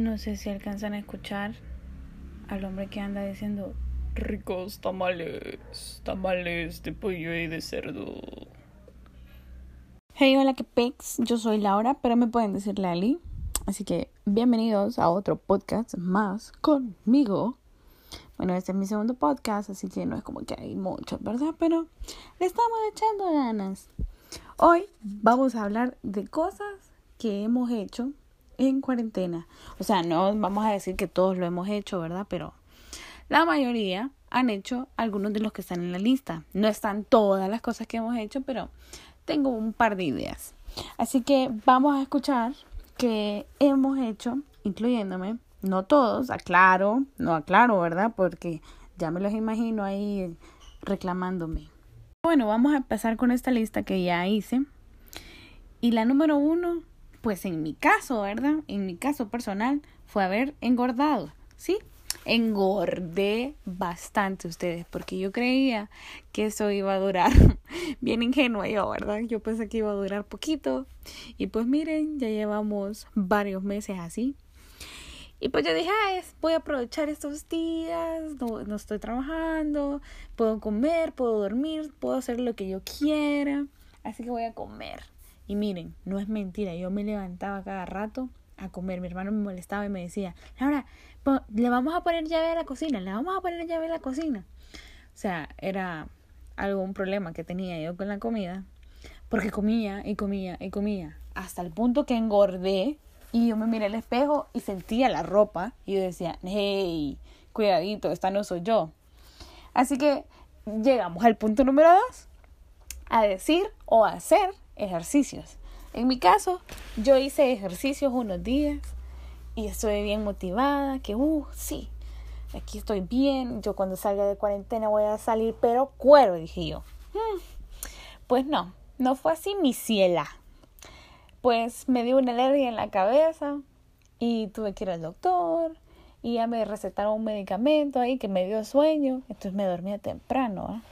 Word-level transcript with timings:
No 0.00 0.16
sé 0.16 0.36
si 0.36 0.48
alcanzan 0.48 0.94
a 0.94 0.98
escuchar 0.98 1.52
al 2.48 2.64
hombre 2.64 2.86
que 2.86 3.00
anda 3.00 3.22
diciendo 3.22 3.74
ricos 4.14 4.80
tamales, 4.80 6.00
tamales 6.04 6.82
de 6.82 6.92
pollo 6.92 7.34
y 7.34 7.48
de 7.48 7.60
cerdo. 7.60 8.14
Hey, 10.14 10.38
hola, 10.38 10.54
que 10.54 10.64
pex. 10.64 11.18
Yo 11.18 11.36
soy 11.36 11.58
Laura, 11.58 11.98
pero 12.00 12.16
me 12.16 12.28
pueden 12.28 12.54
decir 12.54 12.78
Lali. 12.78 13.18
Así 13.66 13.84
que 13.84 14.10
bienvenidos 14.24 14.98
a 14.98 15.10
otro 15.10 15.36
podcast 15.36 15.94
más 15.98 16.52
conmigo. 16.62 17.58
Bueno, 18.38 18.54
este 18.54 18.72
es 18.72 18.78
mi 18.78 18.86
segundo 18.86 19.12
podcast, 19.12 19.68
así 19.68 19.90
que 19.90 20.06
no 20.06 20.16
es 20.16 20.22
como 20.22 20.40
que 20.40 20.54
hay 20.58 20.76
muchos, 20.76 21.22
¿verdad? 21.22 21.54
Pero 21.58 21.88
le 22.38 22.46
estamos 22.46 22.78
echando 22.90 23.34
ganas. 23.34 23.90
Hoy 24.56 24.86
vamos 25.02 25.54
a 25.56 25.64
hablar 25.64 25.98
de 26.02 26.26
cosas 26.26 26.90
que 27.18 27.42
hemos 27.42 27.70
hecho 27.70 28.12
en 28.68 28.80
cuarentena. 28.80 29.46
O 29.78 29.84
sea, 29.84 30.02
no 30.02 30.34
vamos 30.36 30.64
a 30.64 30.70
decir 30.70 30.96
que 30.96 31.06
todos 31.06 31.36
lo 31.36 31.46
hemos 31.46 31.68
hecho, 31.68 32.00
¿verdad? 32.00 32.26
Pero 32.28 32.54
la 33.28 33.44
mayoría 33.44 34.10
han 34.30 34.50
hecho 34.50 34.88
algunos 34.96 35.32
de 35.32 35.40
los 35.40 35.52
que 35.52 35.62
están 35.62 35.80
en 35.80 35.92
la 35.92 35.98
lista. 35.98 36.44
No 36.52 36.68
están 36.68 37.04
todas 37.04 37.48
las 37.48 37.60
cosas 37.60 37.86
que 37.86 37.96
hemos 37.96 38.16
hecho, 38.16 38.42
pero 38.42 38.68
tengo 39.24 39.50
un 39.50 39.72
par 39.72 39.96
de 39.96 40.04
ideas. 40.04 40.54
Así 40.98 41.22
que 41.22 41.50
vamos 41.64 41.96
a 41.96 42.02
escuchar 42.02 42.52
que 42.96 43.46
hemos 43.58 43.98
hecho, 43.98 44.38
incluyéndome, 44.62 45.38
no 45.62 45.84
todos, 45.84 46.30
aclaro, 46.30 47.04
no 47.18 47.34
aclaro, 47.34 47.80
¿verdad? 47.80 48.12
Porque 48.14 48.62
ya 48.98 49.10
me 49.10 49.20
los 49.20 49.32
imagino 49.32 49.84
ahí 49.84 50.36
reclamándome. 50.82 51.68
Bueno, 52.22 52.46
vamos 52.46 52.74
a 52.74 52.78
empezar 52.78 53.16
con 53.16 53.30
esta 53.30 53.50
lista 53.50 53.82
que 53.82 54.02
ya 54.02 54.26
hice. 54.26 54.62
Y 55.80 55.92
la 55.92 56.04
número 56.04 56.36
uno 56.36 56.82
pues 57.20 57.44
en 57.44 57.62
mi 57.62 57.74
caso, 57.74 58.22
¿verdad? 58.22 58.56
En 58.68 58.86
mi 58.86 58.96
caso 58.96 59.28
personal 59.28 59.82
fue 60.06 60.24
haber 60.24 60.54
engordado, 60.60 61.32
¿sí? 61.56 61.78
Engordé 62.24 63.54
bastante 63.64 64.48
ustedes 64.48 64.84
porque 64.90 65.18
yo 65.18 65.32
creía 65.32 65.90
que 66.32 66.46
eso 66.46 66.70
iba 66.70 66.94
a 66.94 66.98
durar. 66.98 67.30
Bien 68.00 68.22
ingenua 68.22 68.68
yo, 68.68 68.88
¿verdad? 68.90 69.20
Yo 69.20 69.40
pensé 69.40 69.68
que 69.68 69.78
iba 69.78 69.90
a 69.90 69.94
durar 69.94 70.24
poquito. 70.24 70.86
Y 71.38 71.46
pues 71.46 71.66
miren, 71.66 72.18
ya 72.18 72.28
llevamos 72.28 73.06
varios 73.14 73.62
meses 73.62 73.98
así. 73.98 74.34
Y 75.42 75.48
pues 75.48 75.64
yo 75.64 75.72
dije, 75.72 75.88
Ay, 76.06 76.20
voy 76.42 76.52
a 76.52 76.56
aprovechar 76.56 77.08
estos 77.08 77.48
días, 77.48 78.34
no, 78.38 78.62
no 78.62 78.76
estoy 78.76 78.98
trabajando, 78.98 80.02
puedo 80.36 80.60
comer, 80.60 81.12
puedo 81.14 81.40
dormir, 81.40 81.90
puedo 81.98 82.16
hacer 82.16 82.38
lo 82.38 82.54
que 82.54 82.68
yo 82.68 82.82
quiera. 82.82 83.64
Así 84.04 84.22
que 84.22 84.30
voy 84.30 84.44
a 84.44 84.52
comer. 84.52 85.04
Y 85.50 85.56
miren, 85.56 85.96
no 86.04 86.20
es 86.20 86.28
mentira, 86.28 86.76
yo 86.76 86.92
me 86.92 87.02
levantaba 87.02 87.64
cada 87.64 87.84
rato 87.84 88.28
a 88.56 88.68
comer. 88.68 89.00
Mi 89.00 89.08
hermano 89.08 89.32
me 89.32 89.42
molestaba 89.42 89.84
y 89.84 89.88
me 89.88 90.00
decía, 90.00 90.36
Laura, 90.60 90.86
le 91.52 91.68
vamos 91.68 91.92
a 91.92 92.04
poner 92.04 92.28
llave 92.28 92.52
a 92.52 92.54
la 92.54 92.62
cocina, 92.62 93.00
le 93.00 93.10
vamos 93.10 93.36
a 93.36 93.40
poner 93.40 93.66
llave 93.66 93.86
a 93.86 93.88
la 93.88 93.98
cocina. 93.98 94.44
O 95.12 95.18
sea, 95.18 95.48
era 95.58 96.06
algo, 96.54 96.82
un 96.82 96.94
problema 96.94 97.32
que 97.32 97.42
tenía 97.42 97.82
yo 97.82 97.96
con 97.96 98.06
la 98.06 98.20
comida. 98.20 98.62
Porque 99.28 99.50
comía 99.50 100.06
y 100.06 100.14
comía 100.14 100.56
y 100.60 100.70
comía. 100.70 101.18
Hasta 101.34 101.62
el 101.62 101.72
punto 101.72 102.06
que 102.06 102.16
engordé 102.16 103.00
y 103.32 103.48
yo 103.48 103.56
me 103.56 103.66
miré 103.66 103.86
al 103.86 103.96
espejo 103.96 104.46
y 104.52 104.60
sentía 104.60 105.08
la 105.08 105.24
ropa. 105.24 105.72
Y 105.84 105.94
yo 105.94 106.00
decía, 106.00 106.38
hey, 106.44 107.18
cuidadito, 107.52 108.12
esta 108.12 108.30
no 108.30 108.44
soy 108.44 108.60
yo. 108.60 108.92
Así 109.74 109.98
que 109.98 110.24
llegamos 110.64 111.24
al 111.24 111.36
punto 111.36 111.64
número 111.64 111.90
dos. 111.90 112.28
A 113.08 113.24
decir 113.24 113.64
o 113.86 114.04
hacer 114.04 114.50
ejercicios. 114.80 115.56
En 115.92 116.06
mi 116.06 116.18
caso, 116.18 116.60
yo 116.96 117.16
hice 117.16 117.52
ejercicios 117.52 118.12
unos 118.12 118.42
días 118.42 118.80
y 119.56 119.66
estoy 119.66 120.02
bien 120.02 120.22
motivada, 120.22 121.00
que, 121.00 121.16
uh, 121.16 121.46
sí, 121.52 121.88
aquí 122.54 122.78
estoy 122.78 123.00
bien, 123.00 123.60
yo 123.62 123.74
cuando 123.74 123.96
salga 123.96 124.24
de 124.24 124.36
cuarentena 124.36 124.88
voy 124.88 125.02
a 125.02 125.18
salir, 125.18 125.54
pero 125.60 125.92
cuero, 125.96 126.34
dije 126.34 126.66
yo. 126.66 126.84
Hmm, 127.12 127.40
pues 128.28 128.46
no, 128.46 128.72
no 128.98 129.16
fue 129.16 129.32
así 129.32 129.56
mi 129.60 129.74
ciela. 129.74 130.28
Pues 131.42 131.88
me 131.88 132.04
dio 132.04 132.18
una 132.18 132.32
alergia 132.32 132.68
en 132.68 132.76
la 132.76 132.90
cabeza 132.90 133.58
y 134.20 134.48
tuve 134.48 134.74
que 134.74 134.84
ir 134.84 134.90
al 134.90 135.02
doctor 135.02 135.76
y 136.22 136.34
ya 136.34 136.46
me 136.46 136.64
recetaron 136.64 137.14
un 137.14 137.24
medicamento 137.24 137.98
ahí 137.98 138.18
que 138.18 138.28
me 138.28 138.46
dio 138.46 138.62
sueño, 138.64 139.22
entonces 139.28 139.54
me 139.54 139.64
dormía 139.64 139.98
temprano. 139.98 140.82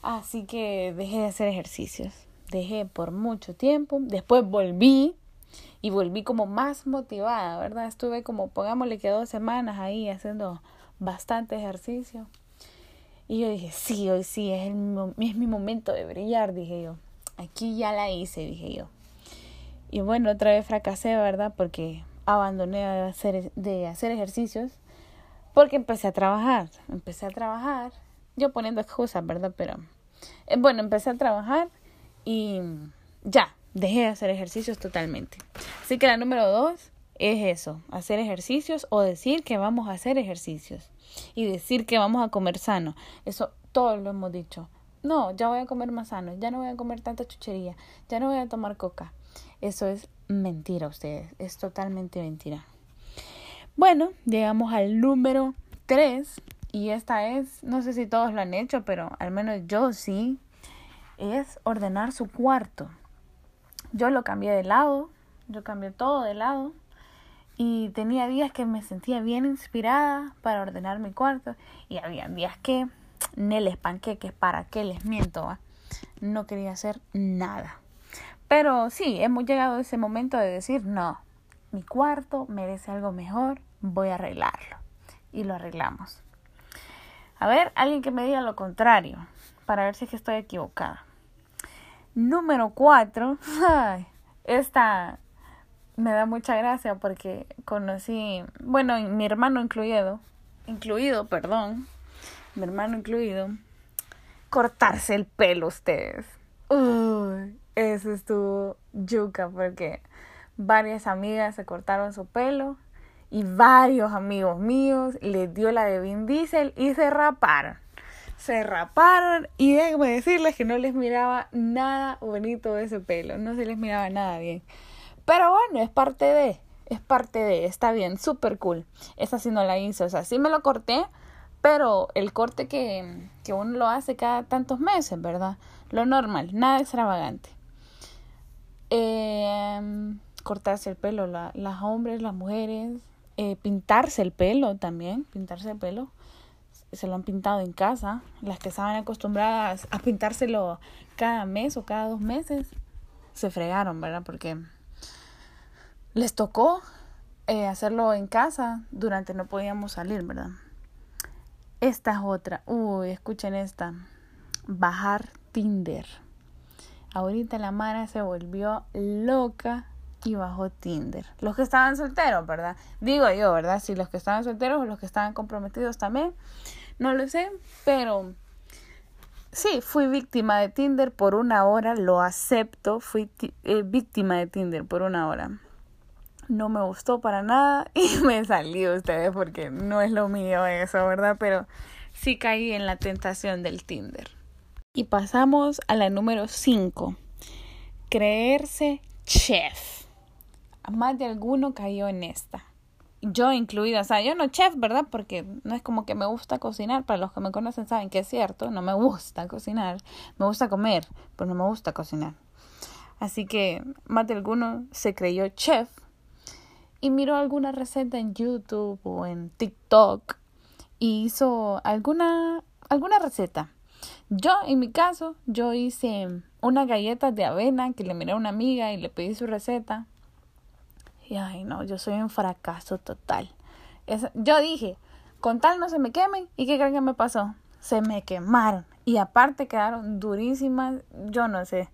Así 0.00 0.44
que 0.44 0.94
dejé 0.96 1.18
de 1.18 1.26
hacer 1.26 1.48
ejercicios 1.48 2.29
dejé 2.50 2.86
por 2.86 3.10
mucho 3.10 3.54
tiempo, 3.54 3.98
después 4.00 4.44
volví 4.44 5.14
y 5.82 5.90
volví 5.90 6.22
como 6.22 6.46
más 6.46 6.86
motivada, 6.86 7.58
¿verdad? 7.58 7.86
Estuve 7.86 8.22
como, 8.22 8.48
pongámosle 8.48 8.98
que 8.98 9.08
dos 9.08 9.28
semanas 9.28 9.78
ahí 9.78 10.08
haciendo 10.08 10.62
bastante 10.98 11.56
ejercicio. 11.56 12.26
Y 13.28 13.40
yo 13.40 13.48
dije, 13.48 13.70
sí, 13.72 14.10
hoy 14.10 14.24
sí, 14.24 14.52
es, 14.52 14.66
el, 14.66 15.14
es 15.18 15.36
mi 15.36 15.46
momento 15.46 15.92
de 15.92 16.04
brillar, 16.04 16.52
dije 16.52 16.82
yo. 16.82 16.96
Aquí 17.36 17.76
ya 17.76 17.92
la 17.92 18.10
hice, 18.10 18.40
dije 18.40 18.74
yo. 18.74 18.88
Y 19.90 20.00
bueno, 20.00 20.30
otra 20.30 20.50
vez 20.50 20.66
fracasé, 20.66 21.16
¿verdad? 21.16 21.54
Porque 21.56 22.04
abandoné 22.26 22.78
de 22.78 23.02
hacer, 23.02 23.52
de 23.54 23.86
hacer 23.86 24.10
ejercicios. 24.10 24.72
Porque 25.54 25.76
empecé 25.76 26.08
a 26.08 26.12
trabajar. 26.12 26.68
Empecé 26.88 27.26
a 27.26 27.30
trabajar. 27.30 27.92
Yo 28.36 28.52
poniendo 28.52 28.80
excusas, 28.80 29.24
¿verdad? 29.24 29.52
Pero 29.56 29.76
eh, 30.46 30.56
bueno, 30.58 30.80
empecé 30.80 31.10
a 31.10 31.16
trabajar 31.16 31.68
y 32.24 32.60
ya, 33.24 33.54
dejé 33.74 34.00
de 34.00 34.06
hacer 34.06 34.30
ejercicios 34.30 34.78
totalmente. 34.78 35.38
Así 35.82 35.98
que 35.98 36.06
la 36.06 36.16
número 36.16 36.50
dos 36.50 36.90
es 37.14 37.58
eso, 37.58 37.80
hacer 37.90 38.18
ejercicios 38.18 38.86
o 38.90 39.00
decir 39.00 39.42
que 39.42 39.58
vamos 39.58 39.88
a 39.88 39.92
hacer 39.92 40.18
ejercicios 40.18 40.90
y 41.34 41.44
decir 41.44 41.86
que 41.86 41.98
vamos 41.98 42.24
a 42.24 42.30
comer 42.30 42.58
sano. 42.58 42.96
Eso 43.24 43.52
todos 43.72 44.00
lo 44.00 44.10
hemos 44.10 44.32
dicho. 44.32 44.68
No, 45.02 45.34
ya 45.34 45.48
voy 45.48 45.60
a 45.60 45.66
comer 45.66 45.92
más 45.92 46.08
sano, 46.08 46.34
ya 46.38 46.50
no 46.50 46.58
voy 46.58 46.68
a 46.68 46.76
comer 46.76 47.00
tanta 47.00 47.26
chuchería, 47.26 47.76
ya 48.08 48.20
no 48.20 48.28
voy 48.28 48.38
a 48.38 48.48
tomar 48.48 48.76
coca. 48.76 49.12
Eso 49.60 49.86
es 49.86 50.08
mentira, 50.28 50.88
ustedes, 50.88 51.28
es 51.38 51.56
totalmente 51.56 52.20
mentira. 52.20 52.64
Bueno, 53.76 54.10
llegamos 54.26 54.72
al 54.72 55.00
número 55.00 55.54
tres 55.86 56.42
y 56.72 56.90
esta 56.90 57.28
es, 57.28 57.62
no 57.62 57.82
sé 57.82 57.92
si 57.92 58.06
todos 58.06 58.32
lo 58.32 58.40
han 58.40 58.54
hecho, 58.54 58.84
pero 58.84 59.10
al 59.18 59.30
menos 59.30 59.62
yo 59.66 59.92
sí, 59.92 60.38
es 61.20 61.60
ordenar 61.64 62.12
su 62.12 62.30
cuarto. 62.30 62.88
Yo 63.92 64.10
lo 64.10 64.24
cambié 64.24 64.52
de 64.52 64.64
lado, 64.64 65.10
yo 65.48 65.62
cambié 65.62 65.90
todo 65.90 66.22
de 66.22 66.34
lado 66.34 66.72
y 67.56 67.90
tenía 67.90 68.26
días 68.26 68.52
que 68.52 68.64
me 68.64 68.82
sentía 68.82 69.20
bien 69.20 69.44
inspirada 69.44 70.34
para 70.42 70.62
ordenar 70.62 70.98
mi 70.98 71.12
cuarto 71.12 71.56
y 71.88 71.98
había 71.98 72.28
días 72.28 72.56
que 72.58 72.88
neles 73.36 73.76
panqueques, 73.76 74.32
para 74.32 74.64
qué 74.64 74.84
les 74.84 75.04
miento, 75.04 75.58
no 76.20 76.46
quería 76.46 76.72
hacer 76.72 77.00
nada. 77.12 77.76
Pero 78.48 78.90
sí, 78.90 79.22
hemos 79.22 79.44
llegado 79.44 79.76
a 79.76 79.80
ese 79.80 79.96
momento 79.96 80.36
de 80.36 80.48
decir, 80.48 80.84
no, 80.84 81.20
mi 81.70 81.82
cuarto 81.82 82.46
merece 82.48 82.90
algo 82.90 83.12
mejor, 83.12 83.60
voy 83.80 84.08
a 84.08 84.14
arreglarlo. 84.14 84.76
Y 85.32 85.44
lo 85.44 85.54
arreglamos. 85.54 86.22
A 87.38 87.46
ver, 87.46 87.72
alguien 87.74 88.02
que 88.02 88.10
me 88.10 88.24
diga 88.24 88.40
lo 88.40 88.56
contrario, 88.56 89.18
para 89.66 89.84
ver 89.84 89.94
si 89.94 90.04
es 90.04 90.10
que 90.10 90.16
estoy 90.16 90.34
equivocada. 90.34 91.04
Número 92.14 92.70
cuatro, 92.70 93.38
esta 94.44 95.18
me 95.96 96.12
da 96.12 96.26
mucha 96.26 96.56
gracia 96.56 96.96
porque 96.96 97.46
conocí, 97.64 98.42
bueno, 98.58 98.98
mi 99.08 99.24
hermano 99.26 99.60
incluido, 99.60 100.18
incluido, 100.66 101.28
perdón, 101.28 101.86
mi 102.56 102.64
hermano 102.64 102.96
incluido, 102.96 103.50
cortarse 104.48 105.14
el 105.14 105.24
pelo 105.24 105.68
ustedes. 105.68 106.26
Uy, 106.68 107.56
eso 107.76 108.10
estuvo 108.10 108.76
yuca 108.92 109.48
porque 109.48 110.02
varias 110.56 111.06
amigas 111.06 111.54
se 111.54 111.64
cortaron 111.64 112.12
su 112.12 112.26
pelo 112.26 112.76
y 113.30 113.44
varios 113.44 114.12
amigos 114.12 114.58
míos 114.58 115.16
les 115.20 115.54
dio 115.54 115.70
la 115.70 115.84
de 115.84 116.00
Vin 116.00 116.26
Diesel 116.26 116.72
y 116.76 116.92
se 116.94 117.08
raparon 117.08 117.76
se 118.40 118.62
raparon 118.62 119.48
y 119.58 119.74
déjenme 119.74 120.08
decirles 120.08 120.56
que 120.56 120.64
no 120.64 120.78
les 120.78 120.94
miraba 120.94 121.48
nada 121.52 122.16
bonito 122.22 122.78
ese 122.78 122.98
pelo, 122.98 123.36
no 123.36 123.54
se 123.54 123.66
les 123.66 123.76
miraba 123.76 124.08
nada 124.08 124.38
bien. 124.38 124.62
Pero 125.26 125.50
bueno, 125.50 125.84
es 125.84 125.90
parte 125.90 126.24
de, 126.24 126.58
es 126.86 127.00
parte 127.00 127.38
de, 127.38 127.66
está 127.66 127.92
bien, 127.92 128.18
súper 128.18 128.58
cool. 128.58 128.86
Esa 129.16 129.38
sí 129.38 129.50
no 129.50 129.62
la 129.62 129.78
hice, 129.78 130.04
o 130.04 130.08
sea, 130.08 130.24
sí 130.24 130.38
me 130.38 130.48
lo 130.48 130.62
corté, 130.62 131.04
pero 131.60 132.08
el 132.14 132.32
corte 132.32 132.66
que, 132.66 133.28
que 133.44 133.52
uno 133.52 133.78
lo 133.78 133.86
hace 133.86 134.16
cada 134.16 134.42
tantos 134.44 134.80
meses, 134.80 135.20
¿verdad? 135.20 135.58
Lo 135.90 136.06
normal, 136.06 136.50
nada 136.54 136.80
extravagante. 136.80 137.50
Eh, 138.88 140.14
cortarse 140.42 140.88
el 140.88 140.96
pelo, 140.96 141.26
la, 141.26 141.50
las 141.54 141.82
hombres, 141.82 142.22
las 142.22 142.32
mujeres, 142.32 143.02
eh, 143.36 143.56
pintarse 143.60 144.22
el 144.22 144.32
pelo 144.32 144.76
también, 144.76 145.24
pintarse 145.24 145.72
el 145.72 145.76
pelo 145.76 146.08
se 146.92 147.06
lo 147.06 147.14
han 147.14 147.22
pintado 147.22 147.60
en 147.60 147.72
casa, 147.72 148.22
las 148.42 148.58
que 148.58 148.68
estaban 148.68 148.96
acostumbradas 148.96 149.86
a 149.90 149.98
pintárselo 149.98 150.80
cada 151.16 151.44
mes 151.44 151.76
o 151.76 151.84
cada 151.84 152.08
dos 152.08 152.20
meses, 152.20 152.68
se 153.34 153.50
fregaron, 153.50 154.00
¿verdad? 154.00 154.22
Porque 154.24 154.56
les 156.14 156.34
tocó 156.34 156.82
eh, 157.46 157.66
hacerlo 157.66 158.12
en 158.14 158.26
casa 158.26 158.82
durante 158.90 159.34
no 159.34 159.46
podíamos 159.46 159.92
salir, 159.92 160.22
¿verdad? 160.22 160.50
Esta 161.80 162.12
es 162.12 162.18
otra. 162.22 162.62
Uy, 162.66 163.10
escuchen 163.10 163.54
esta. 163.54 163.94
Bajar 164.66 165.30
Tinder. 165.52 166.06
Ahorita 167.14 167.58
la 167.58 167.72
Mara 167.72 168.06
se 168.06 168.22
volvió 168.22 168.84
loca 168.92 169.86
y 170.24 170.34
bajó 170.34 170.70
Tinder. 170.70 171.26
Los 171.40 171.56
que 171.56 171.62
estaban 171.62 171.96
solteros, 171.96 172.46
¿verdad? 172.46 172.76
Digo 173.00 173.30
yo, 173.30 173.52
¿verdad? 173.52 173.80
Si 173.80 173.94
los 173.94 174.08
que 174.08 174.16
estaban 174.16 174.44
solteros 174.44 174.80
o 174.80 174.84
los 174.84 174.98
que 174.98 175.06
estaban 175.06 175.32
comprometidos 175.32 175.98
también. 175.98 176.34
No 177.00 177.14
lo 177.14 177.26
sé, 177.28 177.50
pero 177.86 178.34
sí, 179.52 179.80
fui 179.80 180.06
víctima 180.06 180.58
de 180.60 180.68
Tinder 180.68 181.10
por 181.10 181.34
una 181.34 181.64
hora, 181.64 181.94
lo 181.94 182.20
acepto, 182.20 183.00
fui 183.00 183.30
eh, 183.64 183.80
víctima 183.82 184.36
de 184.36 184.46
Tinder 184.46 184.84
por 184.84 185.00
una 185.00 185.26
hora. 185.26 185.60
No 186.48 186.68
me 186.68 186.82
gustó 186.82 187.22
para 187.22 187.42
nada 187.42 187.90
y 187.94 188.18
me 188.22 188.44
salí 188.44 188.82
de 188.82 188.98
ustedes 188.98 189.32
porque 189.32 189.70
no 189.70 190.02
es 190.02 190.10
lo 190.10 190.28
mío 190.28 190.66
eso, 190.66 190.98
¿verdad? 191.06 191.38
Pero 191.40 191.66
sí 192.12 192.36
caí 192.36 192.72
en 192.72 192.84
la 192.84 192.96
tentación 192.96 193.62
del 193.62 193.82
Tinder. 193.84 194.28
Y 194.92 195.04
pasamos 195.04 195.80
a 195.88 195.96
la 195.96 196.10
número 196.10 196.48
5. 196.48 197.16
Creerse 198.10 199.00
chef. 199.24 200.04
Más 200.92 201.18
de 201.18 201.24
alguno 201.24 201.72
cayó 201.72 202.08
en 202.08 202.24
esta. 202.24 202.69
Yo 203.22 203.52
incluida, 203.52 204.00
o 204.00 204.04
sea, 204.04 204.22
yo 204.22 204.34
no 204.34 204.48
chef, 204.48 204.74
¿verdad? 204.76 205.06
Porque 205.10 205.44
no 205.64 205.74
es 205.74 205.82
como 205.82 206.06
que 206.06 206.14
me 206.14 206.26
gusta 206.26 206.58
cocinar. 206.58 207.04
Para 207.04 207.18
los 207.18 207.32
que 207.32 207.40
me 207.40 207.52
conocen 207.52 207.86
saben 207.86 208.10
que 208.10 208.20
es 208.20 208.28
cierto, 208.28 208.70
no 208.70 208.82
me 208.82 208.94
gusta 208.94 209.46
cocinar. 209.48 209.98
Me 210.38 210.46
gusta 210.46 210.68
comer, 210.68 211.06
pero 211.36 211.48
no 211.48 211.54
me 211.54 211.68
gusta 211.68 211.92
cocinar. 211.92 212.34
Así 213.18 213.44
que 213.44 213.82
más 214.06 214.26
de 214.26 214.34
alguno 214.34 214.86
se 214.92 215.14
creyó 215.14 215.48
chef 215.48 215.90
y 217.02 217.10
miró 217.10 217.36
alguna 217.36 217.72
receta 217.72 218.18
en 218.18 218.34
YouTube 218.34 219.00
o 219.04 219.26
en 219.26 219.50
TikTok 219.50 220.36
y 220.98 221.24
hizo 221.24 221.80
alguna 221.84 222.64
alguna 222.88 223.18
receta 223.18 223.70
yo, 224.28 224.52
en 224.66 224.78
mi 224.78 224.92
caso, 224.92 225.34
yo 225.46 225.72
hice 225.72 226.28
unas 226.60 226.86
galletas 226.86 227.34
de 227.34 227.44
avena 227.44 227.92
que 227.92 228.04
le 228.04 228.14
miré 228.14 228.32
a 228.32 228.36
una 228.36 228.50
amiga 228.50 228.92
y 228.92 228.96
le 228.96 229.08
pedí 229.08 229.34
su 229.34 229.46
receta. 229.46 230.06
Y 231.30 231.36
ay, 231.36 231.62
no, 231.62 231.84
yo 231.84 231.96
soy 231.96 232.14
un 232.14 232.28
fracaso 232.28 232.98
total. 232.98 233.48
yo 234.34 234.60
dije, 234.60 234.98
con 235.38 235.60
tal 235.60 235.78
no 235.78 235.88
se 235.88 236.00
me 236.00 236.10
quemen. 236.10 236.48
¿Y 236.56 236.66
qué 236.66 236.76
creen 236.76 236.92
que 236.92 237.00
me 237.00 237.14
pasó? 237.14 237.54
Se 237.78 238.02
me 238.02 238.22
quemaron. 238.22 238.84
Y 239.04 239.18
aparte 239.18 239.68
quedaron 239.68 240.18
durísimas. 240.18 241.02
Yo 241.26 241.46
no 241.46 241.64
sé. 241.64 241.88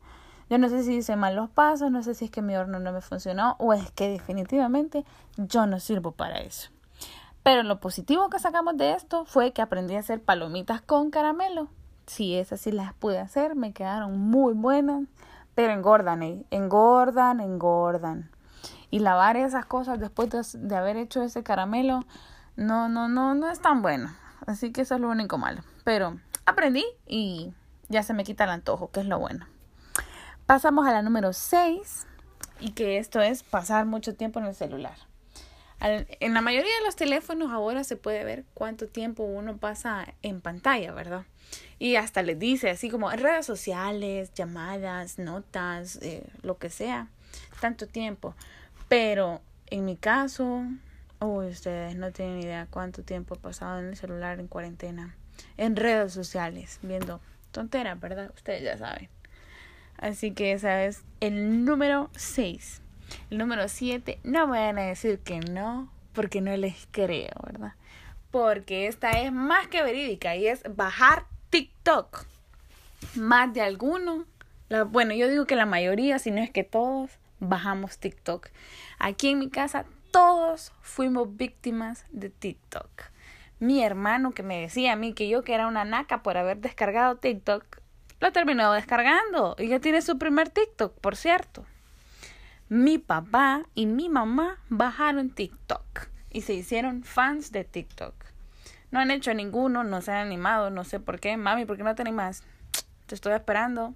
Yo 0.49 0.57
no 0.57 0.71
sé 0.71 0.83
si 0.85 0.97
hice 0.97 1.17
mal 1.17 1.37
los 1.37 1.51
pasos, 1.51 1.91
no 1.91 2.03
sé 2.03 2.15
si 2.15 2.25
es 2.25 2.31
que 2.31 2.41
mi 2.41 2.57
horno 2.57 2.79
no 2.79 2.93
me 2.93 3.03
funcionó 3.03 3.57
o 3.59 3.75
es 3.75 3.91
que 3.91 4.09
definitivamente 4.09 5.05
yo 5.37 5.67
no 5.67 5.81
sirvo 5.81 6.13
para 6.13 6.39
eso. 6.39 6.71
Pero 7.43 7.63
lo 7.63 7.79
positivo 7.79 8.31
que 8.31 8.39
sacamos 8.39 8.79
de 8.79 8.93
esto 8.93 9.27
fue 9.27 9.53
que 9.53 9.61
aprendí 9.61 9.97
a 9.97 10.01
hacer 10.01 10.23
palomitas 10.23 10.81
con 10.81 11.11
caramelo. 11.11 11.69
Sí, 12.07 12.37
esas 12.37 12.61
sí 12.61 12.73
las 12.73 12.95
pude 12.95 13.19
hacer, 13.19 13.55
me 13.55 13.73
quedaron 13.73 14.19
muy 14.19 14.55
buenas, 14.55 15.03
pero 15.55 15.75
engordan, 15.75 16.23
eh, 16.23 16.45
engordan, 16.51 17.41
engordan. 17.41 18.31
Y 18.91 19.01
lavar 19.01 19.37
esas 19.37 19.67
cosas 19.67 19.99
después 19.99 20.31
de, 20.55 20.77
haber 20.77 20.97
hecho 20.97 21.23
ese 21.23 21.43
caramelo, 21.43 22.05
no, 22.57 22.89
no, 22.89 23.09
no, 23.09 23.35
no 23.35 23.51
es 23.51 23.61
tan 23.61 23.83
bueno. 23.83 24.15
Así 24.47 24.73
que 24.73 24.83
eso 24.83 24.95
es 24.95 25.01
lo 25.01 25.09
único 25.09 25.39
malo. 25.39 25.63
Pero 25.85 26.19
aprendí 26.45 26.85
y 27.07 27.53
ya 27.89 28.03
se 28.03 28.15
me 28.15 28.25
quita 28.25 28.45
el 28.45 28.51
antojo, 28.51 28.91
que 28.91 29.01
es 29.01 29.07
lo 29.07 29.19
bueno. 29.19 29.47
Pasamos 30.47 30.87
a 30.87 30.93
la 30.93 31.03
número 31.03 31.33
6 31.33 32.07
y 32.61 32.71
que 32.71 32.99
esto 32.99 33.21
es 33.21 33.43
pasar 33.43 33.87
mucho 33.87 34.15
tiempo 34.15 34.39
en 34.39 34.47
el 34.47 34.55
celular. 34.55 34.97
en 35.81 36.33
la 36.33 36.41
mayoría 36.41 36.75
de 36.79 36.85
los 36.87 36.97
teléfonos 36.97 37.53
ahora 37.53 37.85
se 37.85 37.97
puede 37.97 38.25
ver 38.25 38.45
cuánto 38.55 38.87
tiempo 38.87 39.25
uno 39.25 39.59
pasa 39.59 40.15
en 40.23 40.41
pantalla, 40.41 40.93
¿verdad? 40.93 41.27
Y 41.79 41.97
hasta 41.97 42.23
les 42.23 42.39
dice 42.39 42.71
así 42.71 42.89
como 42.89 43.13
en 43.13 43.19
redes 43.19 43.45
sociales, 43.45 44.33
llamadas, 44.35 45.19
notas, 45.19 45.97
eh, 46.03 46.27
lo 46.43 46.57
que 46.57 46.71
sea, 46.71 47.09
tanto 47.61 47.87
tiempo. 47.87 48.35
Pero 48.89 49.41
en 49.69 49.85
mi 49.85 49.97
caso, 49.97 50.65
uy, 51.21 51.47
ustedes 51.47 51.97
no 51.97 52.13
tienen 52.13 52.41
idea 52.41 52.69
cuánto 52.71 53.03
tiempo 53.03 53.35
he 53.35 53.39
pasado 53.39 53.81
en 53.81 53.87
el 53.87 53.97
celular 53.97 54.39
en 54.39 54.47
cuarentena, 54.47 55.17
en 55.57 55.77
redes 55.77 56.13
sociales, 56.13 56.79
viendo 56.83 57.21
tonteras, 57.51 57.99
¿verdad? 57.99 58.31
Ustedes 58.35 58.63
ya 58.63 58.79
saben. 58.79 59.09
Así 59.99 60.33
que 60.33 60.53
esa 60.53 60.85
es 60.85 61.03
el 61.21 61.65
número 61.65 62.11
6. 62.17 62.83
El 63.31 63.39
número 63.39 63.69
7, 63.69 64.21
no 64.25 64.47
me 64.47 64.59
van 64.59 64.79
a 64.79 64.83
decir 64.83 65.21
que 65.21 65.41
no, 65.41 65.91
porque 66.13 66.41
no 66.41 66.57
les 66.57 66.87
creo, 66.91 67.33
¿verdad? 67.45 67.75
Porque 68.31 68.87
esta 68.87 69.11
es 69.13 69.33
más 69.33 69.69
que 69.69 69.83
verídica 69.83 70.37
y 70.37 70.47
es 70.47 70.63
bajar 70.75 71.25
TikTok. 71.51 72.27
Más 73.15 73.53
de 73.53 73.63
alguno. 73.63 74.27
bueno, 74.91 75.15
yo 75.15 75.29
digo 75.29 75.47
que 75.47 75.57
la 75.57 75.67
mayoría, 75.67 76.19
si 76.19 76.31
no 76.31 76.43
es 76.43 76.51
que 76.51 76.65
todos, 76.65 77.11
bajamos 77.41 77.99
TikTok. 77.99 78.49
Aquí 78.99 79.31
en 79.31 79.39
mi 79.39 79.51
casa 79.51 79.85
todos 80.11 80.73
fuimos 80.81 81.37
víctimas 81.37 82.07
de 82.11 82.31
TikTok. 82.31 82.91
Mi 83.59 83.83
hermano 83.83 84.33
que 84.33 84.43
me 84.43 84.61
decía 84.61 84.93
a 84.93 84.97
mí 84.97 85.13
que 85.13 85.29
yo 85.29 85.43
que 85.43 85.55
era 85.55 85.67
una 85.67 85.85
naca 85.85 86.23
por 86.23 86.37
haber 86.37 86.59
descargado 86.59 87.17
TikTok, 87.17 87.81
lo 88.21 88.33
terminó 88.33 88.73
descargando 88.73 89.57
y 89.59 89.69
ya 89.69 89.81
tiene 89.81 90.03
su 90.03 90.19
primer 90.19 90.49
TikTok, 90.49 90.99
por 91.01 91.17
cierto. 91.17 91.65
Mi 92.69 92.99
papá 92.99 93.65
y 93.75 93.87
mi 93.87 94.09
mamá 94.09 94.59
bajaron 94.69 95.31
TikTok 95.31 96.09
y 96.31 96.43
se 96.43 96.55
hicieron 96.55 97.03
fans 97.05 97.53
de 97.53 97.65
TikTok. 97.65 98.15
No 98.91 99.01
han 99.01 99.11
hecho 99.11 99.35
ninguno, 99.35 99.85
no 99.85 100.01
se 100.01 100.13
han 100.13 100.27
animado, 100.27 100.71
no 100.71 100.85
sé 100.85 101.01
por 101.01 101.21
qué. 101.21 101.37
Mami, 101.37 101.65
¿por 101.65 101.77
qué 101.77 101.83
no 101.83 101.95
te 101.95 102.03
animas? 102.03 102.43
Te 103.07 103.15
estoy 103.15 103.35
esperando. 103.35 103.95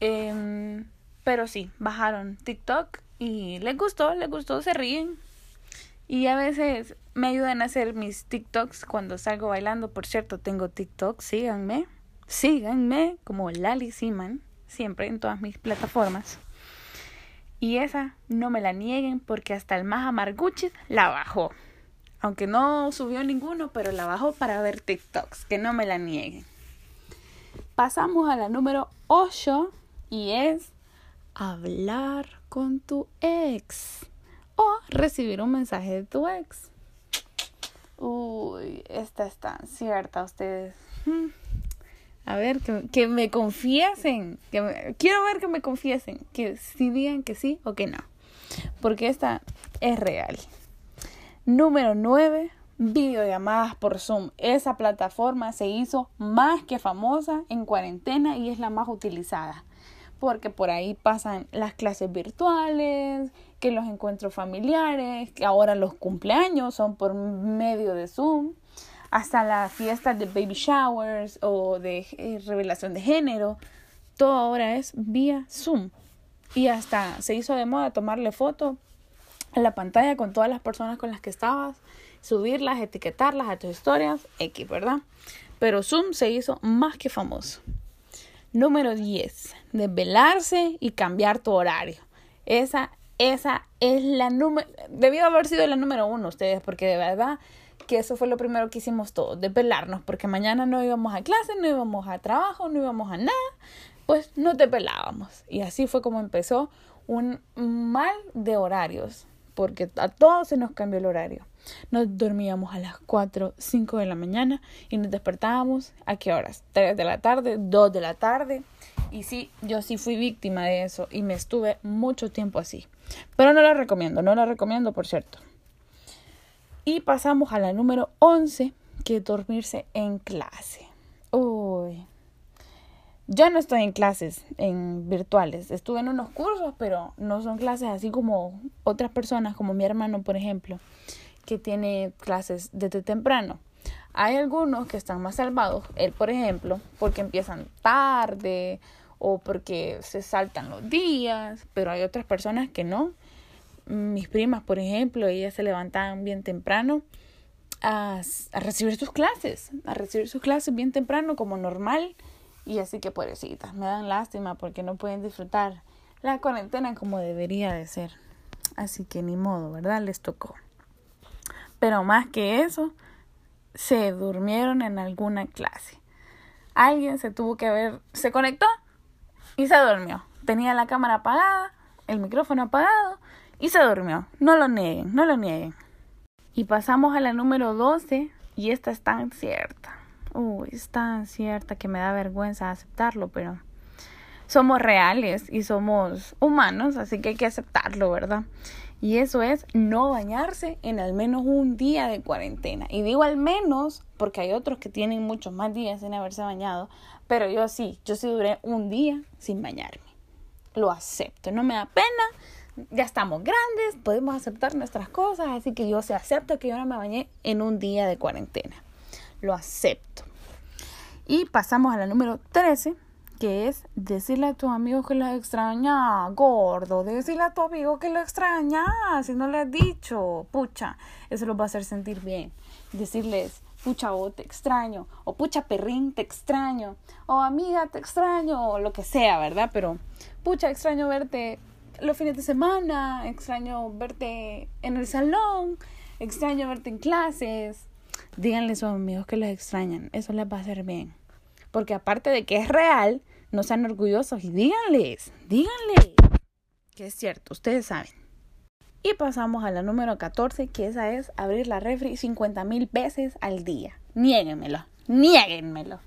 Em, 0.00 0.84
pero 1.24 1.46
sí, 1.46 1.70
bajaron 1.78 2.36
TikTok 2.36 2.98
y 3.18 3.58
les 3.60 3.76
gustó, 3.76 4.14
les 4.14 4.28
gustó, 4.28 4.62
se 4.62 4.74
ríen. 4.74 5.18
Y 6.08 6.26
a 6.26 6.36
veces 6.36 6.96
me 7.14 7.28
ayudan 7.28 7.62
a 7.62 7.66
hacer 7.66 7.94
mis 7.94 8.24
TikToks 8.24 8.84
cuando 8.84 9.16
salgo 9.18 9.48
bailando. 9.48 9.92
Por 9.92 10.06
cierto, 10.06 10.38
tengo 10.38 10.68
TikTok, 10.68 11.20
síganme. 11.20 11.86
Síganme 12.26 13.16
como 13.24 13.50
Lali 13.50 13.90
Siman, 13.90 14.42
siempre 14.66 15.06
en 15.06 15.20
todas 15.20 15.40
mis 15.40 15.58
plataformas. 15.58 16.38
Y 17.60 17.76
esa 17.76 18.16
no 18.28 18.50
me 18.50 18.60
la 18.60 18.72
nieguen 18.72 19.20
porque 19.20 19.54
hasta 19.54 19.76
el 19.76 19.84
más 19.84 20.06
amarguchis 20.06 20.72
la 20.88 21.08
bajó. 21.08 21.52
Aunque 22.20 22.46
no 22.46 22.90
subió 22.92 23.22
ninguno, 23.22 23.72
pero 23.72 23.92
la 23.92 24.06
bajó 24.06 24.32
para 24.32 24.60
ver 24.62 24.80
TikToks, 24.80 25.44
que 25.44 25.58
no 25.58 25.72
me 25.72 25.86
la 25.86 25.98
nieguen. 25.98 26.44
Pasamos 27.74 28.28
a 28.28 28.36
la 28.36 28.48
número 28.48 28.88
8 29.06 29.72
y 30.10 30.32
es 30.32 30.72
hablar 31.34 32.26
con 32.48 32.80
tu 32.80 33.08
ex 33.20 34.06
o 34.56 34.76
recibir 34.88 35.40
un 35.40 35.50
mensaje 35.50 35.92
de 35.92 36.04
tu 36.04 36.28
ex. 36.28 36.70
Uy, 37.96 38.82
esta 38.88 39.26
es 39.26 39.36
tan 39.36 39.66
cierta, 39.66 40.24
ustedes. 40.24 40.74
Hmm. 41.06 41.28
A 42.24 42.36
ver, 42.36 42.60
que, 42.90 43.08
me 43.08 43.30
confiesen. 43.30 44.38
Que 44.50 44.94
quiero 44.98 45.24
ver 45.24 45.40
que 45.40 45.48
me 45.48 45.60
confiesen. 45.60 46.20
Que 46.32 46.56
si 46.56 46.90
digan 46.90 47.22
que 47.22 47.34
sí 47.34 47.60
o 47.64 47.74
que 47.74 47.86
no. 47.86 47.98
Porque 48.80 49.08
esta 49.08 49.42
es 49.80 49.98
real. 49.98 50.38
Número 51.46 51.94
9. 51.94 52.50
Videollamadas 52.78 53.74
por 53.76 53.98
Zoom. 53.98 54.30
Esa 54.38 54.76
plataforma 54.76 55.52
se 55.52 55.66
hizo 55.66 56.10
más 56.18 56.62
que 56.64 56.78
famosa 56.78 57.42
en 57.48 57.64
cuarentena 57.64 58.36
y 58.36 58.50
es 58.50 58.58
la 58.58 58.70
más 58.70 58.88
utilizada. 58.88 59.64
Porque 60.22 60.50
por 60.50 60.70
ahí 60.70 60.94
pasan 60.94 61.48
las 61.50 61.74
clases 61.74 62.12
virtuales, 62.12 63.32
que 63.58 63.72
los 63.72 63.88
encuentros 63.88 64.32
familiares, 64.32 65.32
que 65.32 65.44
ahora 65.44 65.74
los 65.74 65.94
cumpleaños 65.94 66.76
son 66.76 66.94
por 66.94 67.12
medio 67.12 67.92
de 67.94 68.06
Zoom, 68.06 68.52
hasta 69.10 69.42
las 69.42 69.72
fiestas 69.72 70.16
de 70.20 70.26
baby 70.26 70.54
showers 70.54 71.40
o 71.42 71.80
de 71.80 72.06
eh, 72.18 72.40
revelación 72.46 72.94
de 72.94 73.00
género. 73.00 73.58
Todo 74.16 74.34
ahora 74.34 74.76
es 74.76 74.92
vía 74.94 75.44
Zoom. 75.50 75.90
Y 76.54 76.68
hasta 76.68 77.20
se 77.20 77.34
hizo 77.34 77.56
de 77.56 77.66
moda 77.66 77.90
tomarle 77.90 78.30
foto 78.30 78.76
en 79.56 79.64
la 79.64 79.74
pantalla 79.74 80.16
con 80.16 80.32
todas 80.32 80.48
las 80.48 80.60
personas 80.60 80.98
con 80.98 81.10
las 81.10 81.20
que 81.20 81.30
estabas, 81.30 81.78
subirlas, 82.20 82.78
etiquetarlas 82.78 83.48
a 83.48 83.58
tus 83.58 83.70
historias, 83.70 84.28
X, 84.38 84.68
¿verdad? 84.68 84.98
Pero 85.58 85.82
Zoom 85.82 86.12
se 86.12 86.30
hizo 86.30 86.60
más 86.62 86.96
que 86.96 87.08
famoso. 87.08 87.60
Número 88.52 88.94
10. 88.94 89.54
Desvelarse 89.72 90.76
y 90.78 90.90
cambiar 90.92 91.38
tu 91.38 91.52
horario. 91.52 91.96
Esa, 92.44 92.90
esa 93.18 93.66
es 93.80 94.02
la 94.02 94.30
número... 94.30 94.68
Debió 94.88 95.24
haber 95.24 95.46
sido 95.46 95.66
la 95.66 95.76
número 95.76 96.06
uno 96.06 96.28
ustedes, 96.28 96.60
porque 96.60 96.86
de 96.86 96.96
verdad 96.96 97.38
que 97.86 97.98
eso 97.98 98.16
fue 98.16 98.28
lo 98.28 98.36
primero 98.36 98.70
que 98.70 98.78
hicimos 98.78 99.12
todos, 99.12 99.40
desvelarnos, 99.40 100.02
porque 100.02 100.28
mañana 100.28 100.66
no 100.66 100.84
íbamos 100.84 101.14
a 101.14 101.22
clase, 101.22 101.54
no 101.60 101.66
íbamos 101.66 102.06
a 102.06 102.18
trabajo, 102.18 102.68
no 102.68 102.78
íbamos 102.78 103.10
a 103.10 103.16
nada, 103.16 103.32
pues 104.06 104.36
nos 104.36 104.56
desvelábamos. 104.56 105.44
Y 105.48 105.62
así 105.62 105.86
fue 105.86 106.02
como 106.02 106.20
empezó 106.20 106.70
un 107.06 107.40
mal 107.54 108.14
de 108.34 108.56
horarios 108.56 109.26
porque 109.54 109.90
a 109.96 110.08
todos 110.08 110.48
se 110.48 110.56
nos 110.56 110.72
cambió 110.72 110.98
el 110.98 111.06
horario. 111.06 111.46
Nos 111.90 112.16
dormíamos 112.16 112.74
a 112.74 112.78
las 112.78 112.98
4, 112.98 113.54
5 113.56 113.98
de 113.98 114.06
la 114.06 114.14
mañana 114.14 114.60
y 114.88 114.96
nos 114.98 115.10
despertábamos 115.10 115.92
a 116.06 116.16
qué 116.16 116.32
horas? 116.32 116.62
3 116.72 116.96
de 116.96 117.04
la 117.04 117.18
tarde, 117.18 117.56
2 117.58 117.92
de 117.92 118.00
la 118.00 118.14
tarde. 118.14 118.62
Y 119.10 119.24
sí, 119.24 119.50
yo 119.60 119.82
sí 119.82 119.98
fui 119.98 120.16
víctima 120.16 120.64
de 120.64 120.84
eso 120.84 121.08
y 121.10 121.22
me 121.22 121.34
estuve 121.34 121.78
mucho 121.82 122.30
tiempo 122.32 122.58
así. 122.58 122.86
Pero 123.36 123.52
no 123.52 123.60
lo 123.62 123.74
recomiendo, 123.74 124.22
no 124.22 124.34
lo 124.34 124.46
recomiendo, 124.46 124.92
por 124.92 125.06
cierto. 125.06 125.38
Y 126.84 127.00
pasamos 127.00 127.52
a 127.52 127.58
la 127.58 127.72
número 127.72 128.10
11, 128.18 128.72
que 129.04 129.16
es 129.16 129.24
dormirse 129.24 129.86
en 129.94 130.18
clase. 130.18 130.88
Uy. 131.30 132.06
Yo 133.28 133.48
no 133.50 133.58
estoy 133.58 133.82
en 133.82 133.92
clases 133.92 134.44
en 134.58 135.08
virtuales, 135.08 135.70
estuve 135.70 136.00
en 136.00 136.08
unos 136.08 136.30
cursos, 136.30 136.74
pero 136.76 137.14
no 137.16 137.40
son 137.40 137.56
clases 137.56 137.88
así 137.88 138.10
como 138.10 138.60
otras 138.82 139.12
personas, 139.12 139.54
como 139.54 139.74
mi 139.74 139.84
hermano, 139.84 140.22
por 140.22 140.36
ejemplo, 140.36 140.80
que 141.44 141.58
tiene 141.58 142.12
clases 142.18 142.70
desde 142.72 143.02
temprano. 143.02 143.58
Hay 144.14 144.36
algunos 144.36 144.86
que 144.86 144.96
están 144.96 145.22
más 145.22 145.36
salvados, 145.36 145.84
él 145.96 146.12
por 146.12 146.30
ejemplo, 146.30 146.80
porque 146.98 147.22
empiezan 147.22 147.66
tarde 147.80 148.80
o 149.18 149.38
porque 149.38 149.98
se 150.02 150.20
saltan 150.20 150.68
los 150.68 150.88
días, 150.90 151.66
pero 151.72 151.90
hay 151.90 152.02
otras 152.02 152.24
personas 152.24 152.68
que 152.68 152.84
no. 152.84 153.12
Mis 153.86 154.28
primas, 154.28 154.62
por 154.62 154.78
ejemplo, 154.78 155.26
ellas 155.26 155.54
se 155.54 155.62
levantaban 155.62 156.24
bien 156.24 156.42
temprano 156.42 157.02
a, 157.80 158.20
a 158.52 158.60
recibir 158.60 158.96
sus 158.96 159.12
clases, 159.12 159.70
a 159.86 159.94
recibir 159.94 160.28
sus 160.28 160.42
clases 160.42 160.74
bien 160.74 160.92
temprano 160.92 161.36
como 161.36 161.56
normal. 161.56 162.14
Y 162.64 162.78
así 162.78 163.00
que 163.00 163.10
pobrecitas, 163.10 163.74
me 163.74 163.86
dan 163.86 164.08
lástima 164.08 164.54
porque 164.56 164.82
no 164.82 164.96
pueden 164.96 165.22
disfrutar 165.22 165.82
la 166.20 166.38
cuarentena 166.38 166.94
como 166.94 167.18
debería 167.18 167.72
de 167.72 167.86
ser. 167.86 168.12
Así 168.76 169.04
que 169.04 169.22
ni 169.22 169.36
modo, 169.36 169.72
¿verdad? 169.72 170.02
Les 170.02 170.20
tocó. 170.20 170.54
Pero 171.82 172.04
más 172.04 172.28
que 172.28 172.62
eso, 172.62 172.92
se 173.74 174.12
durmieron 174.12 174.82
en 174.82 175.00
alguna 175.00 175.46
clase. 175.46 175.98
Alguien 176.76 177.18
se 177.18 177.32
tuvo 177.32 177.56
que 177.56 177.70
ver, 177.70 177.98
se 178.12 178.30
conectó 178.30 178.66
y 179.56 179.66
se 179.66 179.76
durmió. 179.76 180.22
Tenía 180.44 180.74
la 180.74 180.86
cámara 180.86 181.14
apagada, 181.14 181.72
el 182.06 182.20
micrófono 182.20 182.62
apagado 182.62 183.18
y 183.58 183.70
se 183.70 183.82
durmió. 183.82 184.28
No 184.38 184.56
lo 184.56 184.68
nieguen, 184.68 185.12
no 185.12 185.26
lo 185.26 185.36
nieguen. 185.36 185.74
Y 186.54 186.66
pasamos 186.66 187.16
a 187.16 187.20
la 187.20 187.32
número 187.32 187.74
12 187.74 188.30
y 188.54 188.70
esta 188.70 188.92
es 188.92 189.00
tan 189.00 189.32
cierta. 189.32 189.96
Uy, 190.34 190.68
es 190.70 190.88
tan 190.88 191.26
cierta 191.26 191.74
que 191.74 191.88
me 191.88 191.98
da 191.98 192.12
vergüenza 192.12 192.70
aceptarlo, 192.70 193.26
pero 193.26 193.58
somos 194.46 194.80
reales 194.80 195.52
y 195.52 195.64
somos 195.64 196.36
humanos, 196.38 196.96
así 196.96 197.20
que 197.20 197.30
hay 197.30 197.34
que 197.34 197.46
aceptarlo, 197.46 198.08
¿verdad? 198.12 198.44
Y 199.02 199.18
eso 199.18 199.42
es 199.42 199.66
no 199.74 200.10
bañarse 200.10 200.78
en 200.82 201.00
al 201.00 201.12
menos 201.12 201.42
un 201.44 201.76
día 201.76 202.06
de 202.06 202.22
cuarentena. 202.22 202.86
Y 202.88 203.02
digo 203.02 203.24
al 203.24 203.36
menos 203.36 204.04
porque 204.16 204.40
hay 204.40 204.52
otros 204.52 204.78
que 204.78 204.88
tienen 204.88 205.24
muchos 205.24 205.52
más 205.52 205.74
días 205.74 206.00
sin 206.00 206.14
haberse 206.14 206.40
bañado, 206.40 206.88
pero 207.26 207.50
yo 207.50 207.66
sí, 207.66 207.98
yo 208.04 208.14
sí 208.14 208.28
duré 208.28 208.60
un 208.62 208.90
día 208.90 209.20
sin 209.38 209.60
bañarme. 209.60 210.04
Lo 210.76 210.92
acepto, 210.92 211.50
no 211.50 211.64
me 211.64 211.74
da 211.74 211.86
pena. 211.86 212.86
Ya 212.92 213.02
estamos 213.02 213.42
grandes, 213.42 214.00
podemos 214.04 214.36
aceptar 214.36 214.76
nuestras 214.76 215.08
cosas, 215.08 215.48
así 215.48 215.74
que 215.74 215.88
yo 215.88 216.00
se 216.00 216.14
acepto 216.14 216.60
que 216.60 216.68
yo 216.68 216.78
no 216.78 216.86
me 216.86 216.96
bañé 216.96 217.28
en 217.42 217.60
un 217.60 217.80
día 217.80 218.06
de 218.06 218.18
cuarentena. 218.18 218.84
Lo 219.40 219.52
acepto. 219.52 220.22
Y 221.26 221.46
pasamos 221.46 221.92
a 221.92 221.98
la 221.98 222.06
número 222.06 222.38
13, 222.52 222.94
que 223.42 223.66
es 223.66 223.88
decirle 223.96 224.46
a 224.46 224.54
tu 224.54 224.68
amigo 224.68 225.02
que 225.02 225.16
lo 225.16 225.26
extraña, 225.26 226.28
gordo, 226.28 227.02
decirle 227.02 227.42
a 227.42 227.52
tu 227.52 227.62
amigo 227.62 227.98
que 227.98 228.08
lo 228.08 228.20
extraña, 228.20 228.84
si 229.24 229.32
no 229.34 229.48
le 229.48 229.58
has 229.58 229.70
dicho, 229.72 230.46
pucha, 230.52 230.96
eso 231.28 231.44
lo 231.44 231.56
va 231.56 231.64
a 231.64 231.66
hacer 231.66 231.84
sentir 231.84 232.20
bien. 232.20 232.52
Decirles, 232.92 233.60
pucha, 233.82 234.14
o 234.14 234.30
te 234.30 234.44
extraño, 234.44 235.08
o 235.24 235.34
pucha, 235.34 235.62
perrín, 235.62 236.12
te 236.12 236.22
extraño, 236.22 236.94
o 237.26 237.40
amiga, 237.40 237.88
te 237.88 237.98
extraño, 237.98 238.64
o 238.64 238.78
lo 238.78 238.92
que 238.92 239.02
sea, 239.02 239.40
¿verdad? 239.40 239.70
Pero, 239.72 239.98
pucha, 240.44 240.70
extraño 240.70 241.08
verte 241.08 241.58
los 242.00 242.16
fines 242.16 242.36
de 242.36 242.42
semana, 242.42 243.28
extraño 243.28 243.90
verte 243.90 244.68
en 244.82 244.96
el 244.96 245.08
salón, 245.08 245.78
extraño 246.20 246.68
verte 246.68 246.90
en 246.90 246.98
clases. 246.98 247.88
Díganle 248.36 248.74
a 248.74 248.76
sus 248.76 248.88
amigos 248.88 249.26
que 249.26 249.36
los 249.36 249.48
extrañan, 249.48 250.10
eso 250.12 250.32
les 250.32 250.46
va 250.46 250.58
a 250.58 250.60
hacer 250.60 250.84
bien. 250.84 251.12
Porque 251.72 251.94
aparte 251.94 252.30
de 252.30 252.44
que 252.44 252.58
es 252.58 252.68
real, 252.68 253.20
no 253.52 253.62
sean 253.62 253.84
orgullosos 253.84 254.42
y 254.42 254.50
díganles, 254.50 255.32
díganles 255.48 256.14
que 256.94 257.06
es 257.06 257.14
cierto, 257.14 257.52
ustedes 257.52 257.86
saben. 257.86 258.10
Y 259.02 259.14
pasamos 259.14 259.64
a 259.64 259.70
la 259.70 259.82
número 259.82 260.18
14, 260.18 260.68
que 260.68 260.86
esa 260.86 261.12
es 261.12 261.32
abrir 261.36 261.66
la 261.66 261.80
refri 261.80 262.16
50 262.16 262.64
mil 262.64 262.88
veces 262.92 263.36
al 263.40 263.64
día. 263.64 263.98
Niéguenmelo, 264.14 264.84
niéguenmelo. 265.08 265.98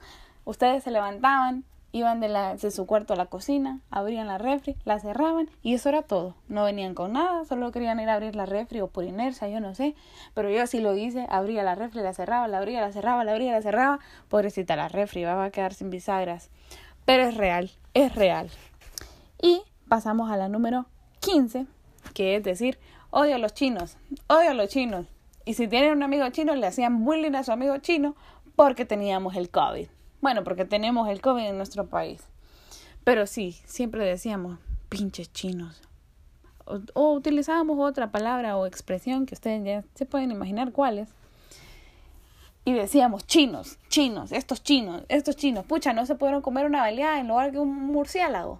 Ustedes 0.45 0.83
se 0.83 0.91
levantaban, 0.91 1.65
iban 1.91 2.19
de, 2.19 2.71
su 2.71 2.85
cuarto 2.85 3.13
a 3.13 3.17
la 3.17 3.25
cocina, 3.25 3.81
abrían 3.89 4.27
la 4.27 4.37
refri, 4.37 4.75
la 4.85 4.99
cerraban 4.99 5.49
y 5.63 5.73
eso 5.73 5.89
era 5.89 6.03
todo. 6.03 6.35
No 6.47 6.65
venían 6.65 6.93
con 6.93 7.13
nada, 7.13 7.43
solo 7.45 7.71
querían 7.71 7.99
ir 7.99 8.09
a 8.09 8.13
abrir 8.13 8.35
la 8.35 8.45
refri 8.45 8.79
o 8.79 8.87
por 8.87 9.05
inercia, 9.05 9.49
yo 9.49 9.59
no 9.59 9.73
sé. 9.73 9.95
Pero 10.33 10.49
yo 10.49 10.67
sí 10.67 10.79
lo 10.79 10.95
hice, 10.95 11.25
abría 11.29 11.63
la 11.63 11.75
refri, 11.75 12.01
la 12.01 12.13
cerraba, 12.13 12.47
la 12.47 12.59
abría, 12.59 12.79
la 12.79 12.91
cerraba, 12.91 13.23
la 13.23 13.31
abría, 13.31 13.51
la 13.53 13.61
cerraba. 13.61 13.99
Pobrecita 14.29 14.75
la 14.75 14.87
refri, 14.87 15.23
va 15.23 15.43
a 15.43 15.49
quedar 15.49 15.73
sin 15.73 15.89
bisagras. 15.89 16.51
Pero 17.05 17.23
es 17.23 17.37
real, 17.37 17.71
es 17.93 18.15
real. 18.15 18.49
Y 19.41 19.61
pasamos 19.87 20.31
a 20.31 20.37
la 20.37 20.49
número 20.49 20.87
15, 21.19 21.67
que 22.13 22.35
es 22.35 22.43
decir, 22.43 22.79
odio 23.11 23.35
a 23.35 23.37
los 23.37 23.53
chinos, 23.53 23.97
odio 24.27 24.49
a 24.49 24.53
los 24.55 24.69
chinos. 24.69 25.05
Y 25.45 25.53
si 25.53 25.67
tienen 25.67 25.91
un 25.91 26.01
amigo 26.01 26.27
chino, 26.29 26.55
le 26.55 26.65
hacían 26.65 27.05
bullying 27.05 27.35
a 27.35 27.43
su 27.43 27.51
amigo 27.51 27.77
chino 27.77 28.15
porque 28.55 28.85
teníamos 28.85 29.35
el 29.35 29.51
COVID. 29.51 29.87
Bueno, 30.21 30.43
porque 30.43 30.65
tenemos 30.65 31.07
el 31.07 31.21
COVID 31.21 31.43
en 31.43 31.57
nuestro 31.57 31.85
país. 31.87 32.23
Pero 33.03 33.27
sí, 33.27 33.55
siempre 33.65 34.03
decíamos, 34.03 34.57
pinches 34.89 35.31
chinos. 35.31 35.81
O, 36.65 36.79
o 36.95 37.13
utilizábamos 37.13 37.77
otra 37.79 38.11
palabra 38.11 38.57
o 38.57 38.65
expresión 38.65 39.27
que 39.27 39.35
ustedes 39.35 39.63
ya 39.63 39.83
se 39.93 40.07
pueden 40.07 40.31
imaginar 40.31 40.71
cuáles. 40.71 41.09
Y 42.67 42.73
decíamos, 42.73 43.27
chinos, 43.27 43.77
chinos, 43.89 44.31
estos 44.31 44.63
chinos, 44.63 45.03
estos 45.07 45.35
chinos. 45.35 45.65
Pucha, 45.67 45.93
no 45.93 46.07
se 46.07 46.15
pudieron 46.15 46.41
comer 46.41 46.65
una 46.65 46.81
baleada 46.81 47.19
en 47.19 47.27
lugar 47.27 47.51
que 47.51 47.59
un 47.59 47.85
murciélago. 47.85 48.59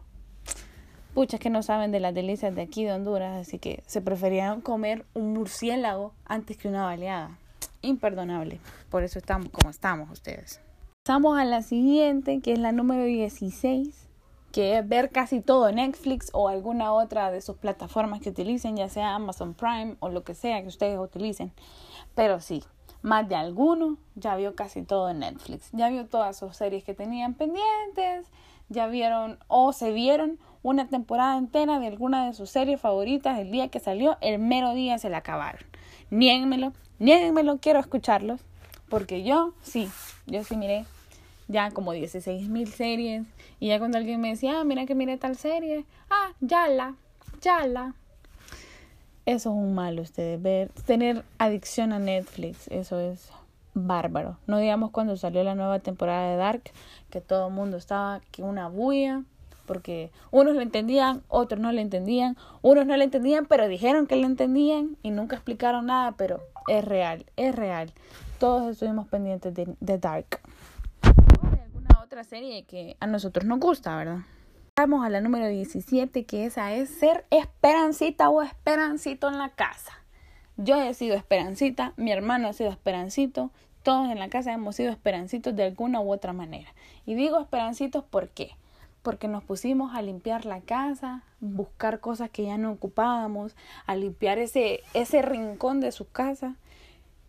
Pucha, 1.16 1.40
que 1.40 1.50
no 1.50 1.64
saben 1.64 1.92
de 1.92 2.00
las 2.00 2.14
delicias 2.14 2.54
de 2.54 2.62
aquí 2.62 2.86
de 2.86 2.92
Honduras, 2.92 3.42
así 3.42 3.58
que 3.58 3.82
se 3.88 4.02
preferían 4.02 4.62
comer 4.62 5.08
un 5.16 5.34
murciélago 5.34 6.14
antes 6.24 6.56
que 6.56 6.68
una 6.68 6.84
baleada. 6.84 7.40
Imperdonable. 7.82 8.60
Por 8.92 9.04
eso 9.04 9.18
estamos 9.18 9.50
como 9.50 9.72
estamos 9.72 10.12
ustedes. 10.12 10.62
Pasamos 11.04 11.40
a 11.40 11.46
la 11.46 11.64
siguiente, 11.64 12.42
que 12.42 12.54
es 12.54 12.60
la 12.60 12.72
número 12.72 13.06
16, 13.06 14.08
que 14.52 14.78
es 14.78 14.88
ver 14.88 15.10
casi 15.10 15.42
todo 15.42 15.72
Netflix 15.72 16.30
o 16.32 16.48
alguna 16.48 16.94
otra 16.94 17.32
de 17.32 17.42
sus 17.42 17.58
plataformas 17.58 18.22
que 18.22 18.30
utilicen, 18.30 18.78
ya 18.78 18.88
sea 18.88 19.16
Amazon 19.16 19.56
Prime 19.56 19.96
o 20.00 20.10
lo 20.10 20.24
que 20.24 20.36
sea 20.36 20.62
que 20.62 20.68
ustedes 20.68 21.00
utilicen. 21.00 21.52
Pero 22.14 22.40
sí, 22.40 22.64
más 23.06 23.30
de 23.30 23.36
alguno 23.36 23.98
ya 24.16 24.36
vio 24.36 24.56
casi 24.56 24.82
todo 24.82 25.12
en 25.12 25.20
Netflix. 25.20 25.70
Ya 25.74 25.90
vio 25.90 26.08
todas 26.08 26.38
sus 26.38 26.58
series 26.58 26.84
que 26.84 26.96
tenían 26.96 27.36
pendientes, 27.36 28.26
ya 28.68 28.88
vieron 28.88 29.38
o 29.48 29.74
se 29.74 29.92
vieron 29.92 30.40
una 30.64 30.88
temporada 30.88 31.38
entera 31.38 31.78
de 31.78 31.86
alguna 31.86 32.26
de 32.26 32.34
sus 32.34 32.50
series 32.50 32.82
favoritas 32.82 33.38
el 33.38 33.52
día 33.52 33.68
que 33.68 33.80
salió, 33.80 34.18
el 34.22 34.40
mero 34.40 34.74
día 34.74 34.98
se 34.98 35.12
la 35.12 35.18
acabaron. 35.18 35.62
Niéguenmelo, 36.10 36.74
niéguenmelo, 36.98 37.60
quiero 37.60 37.80
escucharlos, 37.80 38.42
porque 38.90 39.24
yo 39.24 39.54
sí, 39.62 39.88
yo 40.26 40.44
sí 40.44 40.58
miré 40.58 40.86
ya 41.48 41.70
como 41.70 41.92
16 41.92 42.50
mil 42.50 42.68
series, 42.68 43.24
y 43.60 43.68
ya 43.68 43.78
cuando 43.78 44.00
alguien 44.00 44.20
me 44.20 44.30
decía, 44.30 44.62
ah, 44.62 44.64
mira 44.64 44.88
que 44.88 44.96
mire 44.96 45.18
tal 45.18 45.36
serie, 45.36 45.86
ah, 46.10 46.32
ya 46.42 46.68
la, 46.68 46.96
ya 47.40 47.68
la. 47.68 47.94
Eso 49.25 49.50
es 49.50 49.55
un 49.55 49.74
mal, 49.74 50.00
ustedes, 50.00 50.39
ver, 50.39 50.70
tener 50.86 51.24
adicción 51.39 51.94
a 51.94 52.00
Netflix, 52.00 52.67
eso 52.67 53.00
es 53.00 53.32
bárbaro. 53.74 54.38
No 54.46 54.60
digamos 54.60 54.91
cuando 54.91 55.17
salió 55.17 55.44
la 55.44 55.55
nueva 55.55 55.79
temporada 55.79 56.29
de 56.29 56.38
Dark, 56.38 56.62
que 57.10 57.22
todo 57.22 57.48
el 57.48 57.53
mundo 57.53 57.77
estaba 57.77 58.22
que 58.32 58.44
una 58.44 58.70
bulla, 58.70 59.24
porque 59.65 60.12
unos 60.29 60.55
lo 60.55 60.62
entendían, 60.62 61.24
otros 61.27 61.60
no 61.60 61.72
lo 61.72 61.82
entendían, 61.82 62.38
unos 62.62 62.86
no 62.86 62.96
lo 62.98 63.03
entendían, 63.03 63.48
pero 63.48 63.67
dijeron 63.67 64.05
que 64.05 64.15
lo 64.15 64.27
entendían 64.27 64.96
y 65.01 65.10
nunca 65.10 65.36
explicaron 65.36 65.88
nada, 65.88 66.13
pero 66.17 66.41
es 66.67 66.86
real, 66.86 67.25
es 67.36 67.55
real. 67.55 67.91
Todos 68.39 68.74
estuvimos 68.74 69.08
pendientes 69.08 69.53
de, 69.53 69.98
Dark. 69.98 70.39
Alguna 71.01 72.00
otra 72.03 72.24
serie 72.24 72.63
que 72.63 72.96
a 73.00 73.08
nosotros 73.08 73.46
nos 73.46 73.60
gusta, 73.60 73.96
¿verdad? 73.96 74.20
Vamos 74.77 75.05
a 75.05 75.10
la 75.10 75.22
número 75.22 75.48
17, 75.48 76.25
que 76.25 76.46
esa 76.46 76.74
es 76.74 76.89
ser 76.89 77.24
esperancita 77.29 78.29
o 78.29 78.41
esperancito 78.41 79.29
en 79.29 79.38
la 79.38 79.48
casa. 79.48 79.94
Yo 80.58 80.82
he 80.82 80.94
sido 80.94 81.15
esperancita, 81.15 81.94
mi 81.96 82.12
hermano 82.12 82.50
ha 82.50 82.53
sido 82.53 82.72
esperancito, 82.72 83.51
todos 83.84 84.10
en 84.10 84.20
la 84.20 84.27
casa 84.27 84.51
hemos 84.51 84.75
sido 84.75 84.91
esperancitos 84.91 85.55
de 85.55 85.63
alguna 85.63 86.01
u 86.01 86.12
otra 86.12 86.34
manera. 86.34 86.74
Y 87.05 87.15
digo 87.15 87.39
esperancitos 87.39 88.03
¿por 88.03 88.27
qué? 88.27 88.51
porque 89.01 89.29
nos 89.29 89.46
pusimos 89.46 89.96
a 89.96 90.01
limpiar 90.01 90.46
la 90.46 90.60
casa, 90.60 91.24
buscar 91.39 92.01
cosas 92.01 92.29
que 92.29 92.44
ya 92.44 92.58
no 92.58 92.74
ocupábamos, 92.74 93.55
a 93.86 93.96
limpiar 93.96 94.39
ese, 94.39 94.82
ese 94.94 95.22
rincón 95.22 95.79
de 95.79 95.94
su 95.94 96.10
casa 96.10 96.55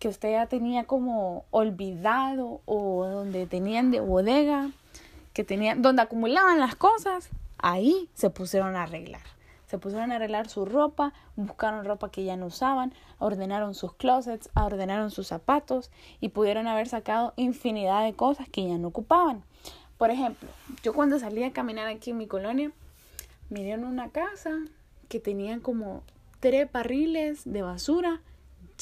que 0.00 0.08
usted 0.08 0.32
ya 0.32 0.46
tenía 0.46 0.84
como 0.84 1.44
olvidado 1.52 2.60
o 2.64 3.06
donde 3.06 3.46
tenían 3.46 3.92
de 3.92 4.00
bodega, 4.00 4.72
que 5.36 5.44
tenían, 5.44 5.82
donde 5.82 6.00
acumulaban 6.00 6.58
las 6.58 6.76
cosas, 6.76 7.28
ahí 7.58 8.08
se 8.14 8.30
pusieron 8.30 8.74
a 8.74 8.84
arreglar. 8.84 9.20
Se 9.66 9.76
pusieron 9.76 10.10
a 10.10 10.16
arreglar 10.16 10.48
su 10.48 10.64
ropa, 10.64 11.12
buscaron 11.36 11.84
ropa 11.84 12.10
que 12.10 12.24
ya 12.24 12.38
no 12.38 12.46
usaban, 12.46 12.94
ordenaron 13.18 13.74
sus 13.74 13.92
closets, 13.92 14.48
ordenaron 14.54 15.10
sus 15.10 15.26
zapatos 15.26 15.90
y 16.22 16.30
pudieron 16.30 16.66
haber 16.66 16.88
sacado 16.88 17.34
infinidad 17.36 18.02
de 18.06 18.14
cosas 18.14 18.48
que 18.48 18.66
ya 18.66 18.78
no 18.78 18.88
ocupaban. 18.88 19.44
Por 19.98 20.10
ejemplo, 20.10 20.48
yo 20.82 20.94
cuando 20.94 21.18
salí 21.18 21.42
a 21.42 21.52
caminar 21.52 21.86
aquí 21.86 22.12
en 22.12 22.16
mi 22.16 22.26
colonia, 22.26 22.72
miré 23.50 23.72
en 23.72 23.84
una 23.84 24.08
casa 24.08 24.60
que 25.10 25.20
tenía 25.20 25.60
como 25.60 26.02
tres 26.40 26.72
barriles 26.72 27.42
de 27.44 27.60
basura 27.60 28.22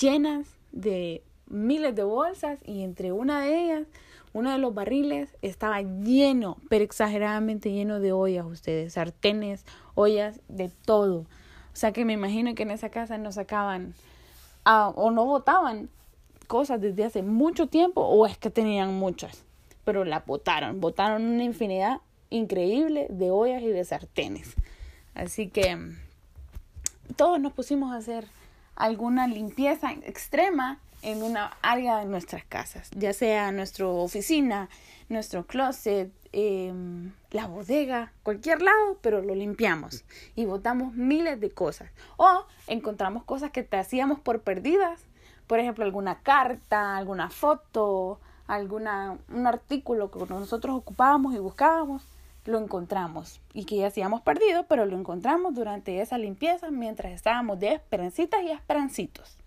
llenas 0.00 0.46
de 0.70 1.24
miles 1.48 1.96
de 1.96 2.04
bolsas 2.04 2.60
y 2.64 2.84
entre 2.84 3.10
una 3.10 3.40
de 3.40 3.60
ellas, 3.60 3.88
uno 4.34 4.50
de 4.50 4.58
los 4.58 4.74
barriles 4.74 5.30
estaba 5.42 5.80
lleno, 5.80 6.58
pero 6.68 6.84
exageradamente 6.84 7.72
lleno 7.72 8.00
de 8.00 8.12
ollas, 8.12 8.44
ustedes, 8.44 8.92
sartenes, 8.92 9.64
ollas, 9.94 10.40
de 10.48 10.70
todo. 10.84 11.20
O 11.20 11.76
sea 11.76 11.92
que 11.92 12.04
me 12.04 12.12
imagino 12.12 12.54
que 12.54 12.64
en 12.64 12.72
esa 12.72 12.90
casa 12.90 13.16
no 13.16 13.30
sacaban 13.32 13.94
ah, 14.64 14.92
o 14.96 15.12
no 15.12 15.24
botaban 15.24 15.88
cosas 16.48 16.80
desde 16.80 17.04
hace 17.04 17.22
mucho 17.22 17.68
tiempo 17.68 18.02
o 18.02 18.26
es 18.26 18.36
que 18.36 18.50
tenían 18.50 18.92
muchas, 18.94 19.44
pero 19.84 20.04
la 20.04 20.24
botaron, 20.26 20.80
botaron 20.80 21.24
una 21.24 21.44
infinidad 21.44 22.00
increíble 22.28 23.06
de 23.10 23.30
ollas 23.30 23.62
y 23.62 23.68
de 23.68 23.84
sartenes. 23.84 24.54
Así 25.14 25.48
que 25.48 25.78
todos 27.14 27.38
nos 27.38 27.52
pusimos 27.52 27.92
a 27.92 27.98
hacer 27.98 28.26
alguna 28.74 29.28
limpieza 29.28 29.92
extrema 29.92 30.80
en 31.04 31.22
una 31.22 31.56
área 31.60 31.98
de 31.98 32.06
nuestras 32.06 32.44
casas, 32.44 32.90
ya 32.96 33.12
sea 33.12 33.52
nuestra 33.52 33.86
oficina, 33.86 34.70
nuestro 35.10 35.46
closet, 35.46 36.10
em, 36.32 37.12
la 37.30 37.46
bodega, 37.46 38.12
cualquier 38.22 38.62
lado, 38.62 38.98
pero 39.02 39.20
lo 39.20 39.34
limpiamos 39.34 40.04
y 40.34 40.46
botamos 40.46 40.94
miles 40.94 41.38
de 41.40 41.50
cosas. 41.50 41.90
O 42.16 42.46
encontramos 42.66 43.24
cosas 43.24 43.50
que 43.50 43.62
te 43.62 43.76
hacíamos 43.76 44.18
por 44.18 44.40
perdidas, 44.40 45.02
por 45.46 45.60
ejemplo, 45.60 45.84
alguna 45.84 46.20
carta, 46.20 46.96
alguna 46.96 47.28
foto, 47.28 48.18
alguna, 48.46 49.18
un 49.28 49.46
artículo 49.46 50.10
que 50.10 50.18
nosotros 50.26 50.74
ocupábamos 50.74 51.34
y 51.34 51.38
buscábamos 51.38 52.02
lo 52.46 52.58
encontramos 52.58 53.40
y 53.54 53.64
que 53.64 53.76
ya 53.76 53.86
hacíamos 53.86 54.20
perdido, 54.20 54.66
pero 54.66 54.84
lo 54.84 54.98
encontramos 54.98 55.54
durante 55.54 56.02
esa 56.02 56.18
limpieza 56.18 56.70
mientras 56.70 57.12
estábamos 57.12 57.58
de 57.58 57.72
esperancitas 57.74 58.42
y 58.42 58.50
esperancitos. 58.50 59.38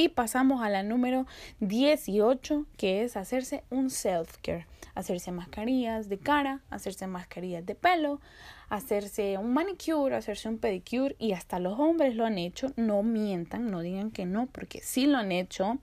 Y 0.00 0.08
pasamos 0.08 0.62
a 0.62 0.70
la 0.70 0.82
número 0.82 1.26
18, 1.58 2.64
que 2.78 3.04
es 3.04 3.18
hacerse 3.18 3.64
un 3.68 3.90
self-care. 3.90 4.64
Hacerse 4.94 5.30
mascarillas 5.30 6.08
de 6.08 6.16
cara, 6.16 6.62
hacerse 6.70 7.06
mascarillas 7.06 7.66
de 7.66 7.74
pelo, 7.74 8.18
hacerse 8.70 9.36
un 9.36 9.52
manicure, 9.52 10.16
hacerse 10.16 10.48
un 10.48 10.56
pedicure 10.56 11.16
y 11.18 11.32
hasta 11.32 11.58
los 11.58 11.78
hombres 11.78 12.16
lo 12.16 12.24
han 12.24 12.38
hecho. 12.38 12.72
No 12.76 13.02
mientan, 13.02 13.70
no 13.70 13.80
digan 13.80 14.10
que 14.10 14.24
no, 14.24 14.46
porque 14.46 14.80
sí 14.80 15.06
lo 15.06 15.18
han 15.18 15.32
hecho 15.32 15.76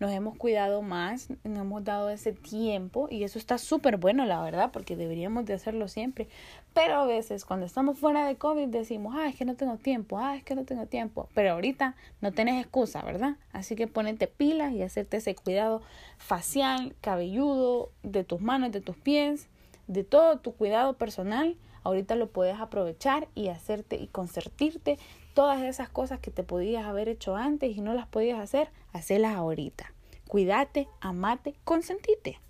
nos 0.00 0.12
hemos 0.12 0.36
cuidado 0.36 0.82
más, 0.82 1.28
nos 1.44 1.58
hemos 1.58 1.84
dado 1.84 2.08
ese 2.10 2.32
tiempo 2.32 3.08
y 3.10 3.24
eso 3.24 3.38
está 3.38 3.58
súper 3.58 3.96
bueno, 3.96 4.24
la 4.26 4.40
verdad, 4.42 4.70
porque 4.72 4.96
deberíamos 4.96 5.44
de 5.46 5.54
hacerlo 5.54 5.88
siempre. 5.88 6.28
Pero 6.72 6.94
a 6.94 7.06
veces 7.06 7.44
cuando 7.44 7.66
estamos 7.66 7.98
fuera 7.98 8.26
de 8.26 8.36
COVID 8.36 8.68
decimos, 8.68 9.14
ah, 9.18 9.28
es 9.28 9.36
que 9.36 9.44
no 9.44 9.56
tengo 9.56 9.76
tiempo, 9.76 10.18
ah, 10.18 10.36
es 10.36 10.44
que 10.44 10.54
no 10.54 10.64
tengo 10.64 10.86
tiempo. 10.86 11.28
Pero 11.34 11.52
ahorita 11.52 11.96
no 12.20 12.32
tenés 12.32 12.62
excusa, 12.62 13.02
¿verdad? 13.02 13.36
Así 13.52 13.74
que 13.74 13.88
ponete 13.88 14.28
pilas 14.28 14.72
y 14.72 14.82
hacerte 14.82 15.16
ese 15.16 15.34
cuidado 15.34 15.82
facial, 16.16 16.94
cabelludo, 17.00 17.90
de 18.02 18.22
tus 18.22 18.40
manos, 18.40 18.70
de 18.70 18.80
tus 18.80 18.96
pies, 18.96 19.48
de 19.88 20.04
todo 20.04 20.38
tu 20.38 20.52
cuidado 20.52 20.96
personal. 20.96 21.56
Ahorita 21.88 22.16
lo 22.16 22.26
puedes 22.26 22.60
aprovechar 22.60 23.28
y 23.34 23.48
hacerte 23.48 23.96
y 23.96 24.08
concertirte 24.08 24.98
todas 25.32 25.62
esas 25.62 25.88
cosas 25.88 26.20
que 26.20 26.30
te 26.30 26.42
podías 26.42 26.84
haber 26.84 27.08
hecho 27.08 27.34
antes 27.34 27.74
y 27.74 27.80
no 27.80 27.94
las 27.94 28.06
podías 28.06 28.38
hacer, 28.38 28.68
hacelas 28.92 29.34
ahorita. 29.34 29.94
Cuídate, 30.26 30.86
amate, 31.00 31.54
consentite. 31.64 32.40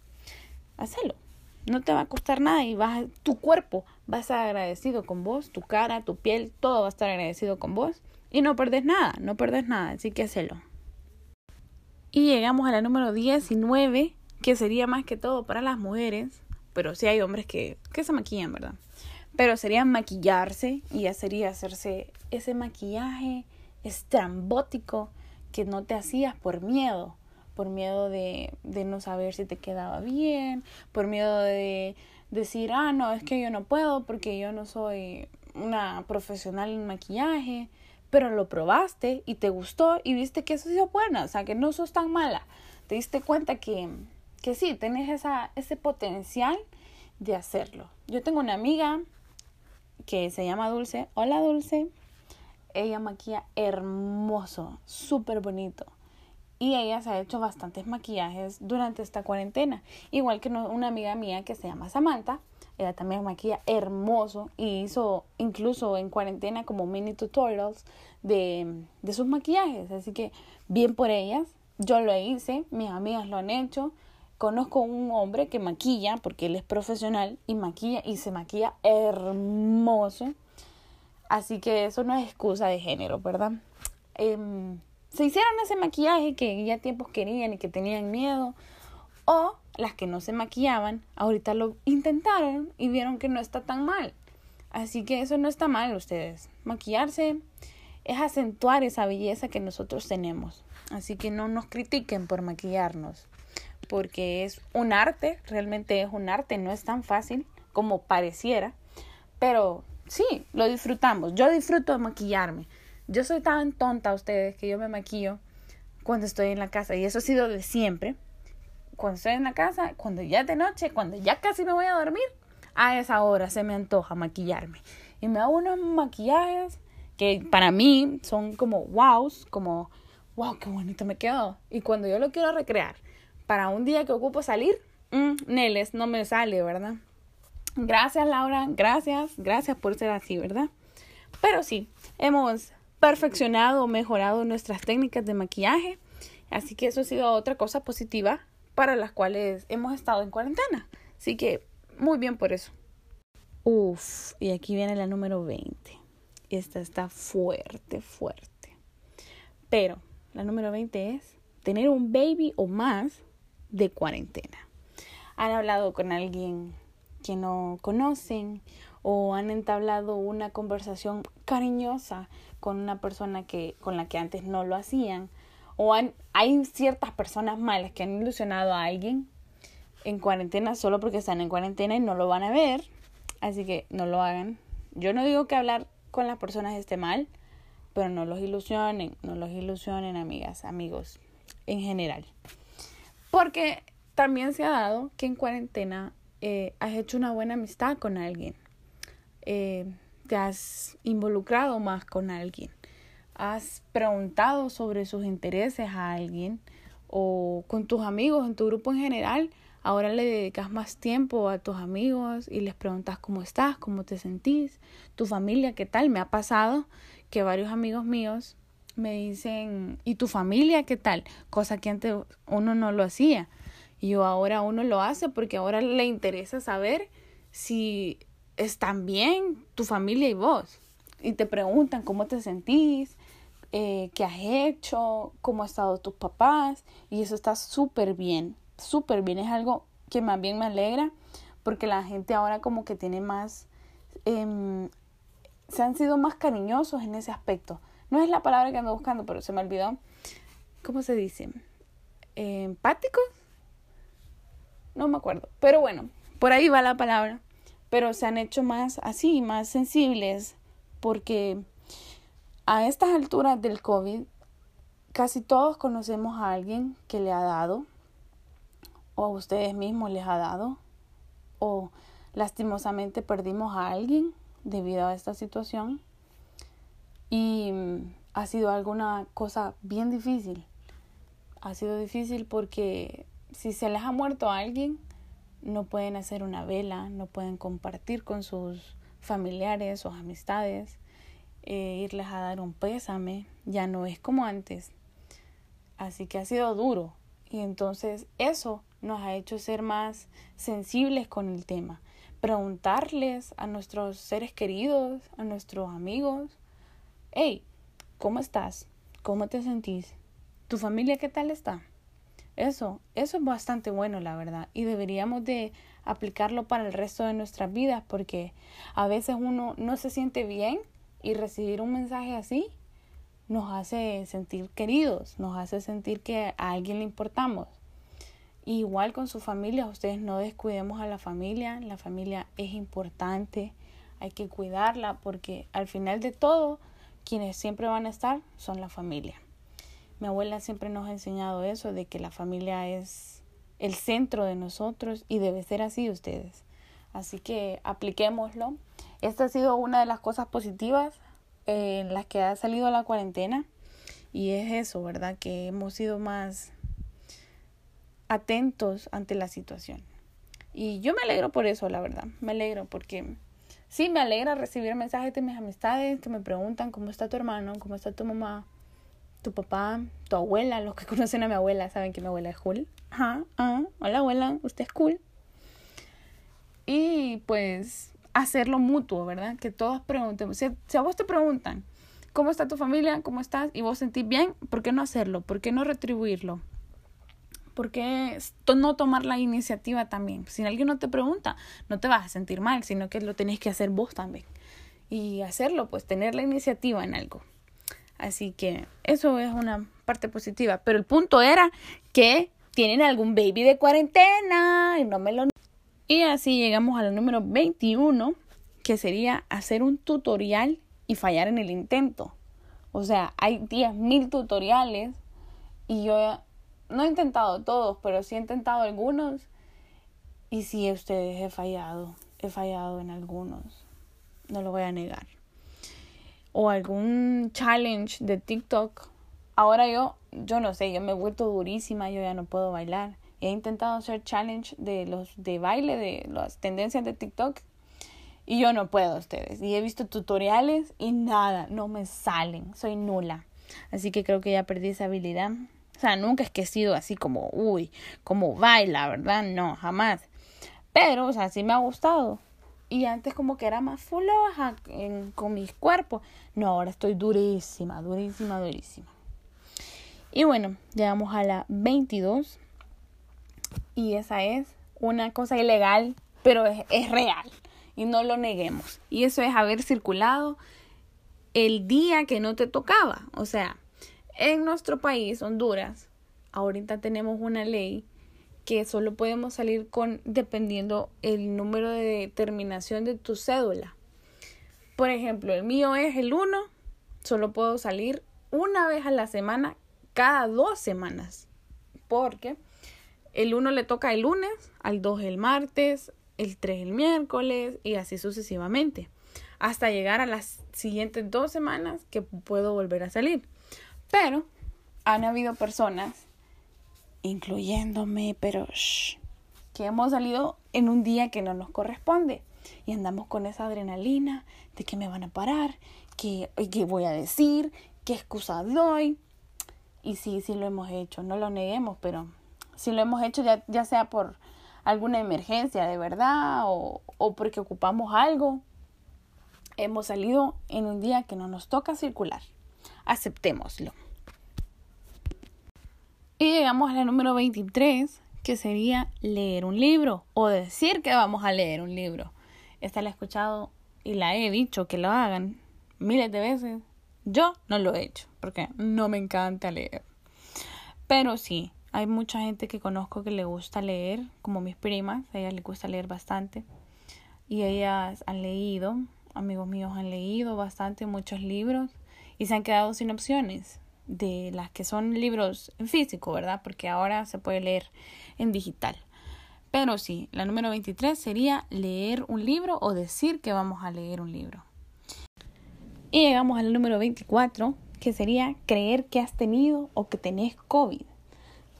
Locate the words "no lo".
174.45-174.75, 182.01-182.27, 183.91-184.23, 222.75-223.03, 424.49-424.71, 468.05-468.37, 521.23-521.51, 547.67-547.95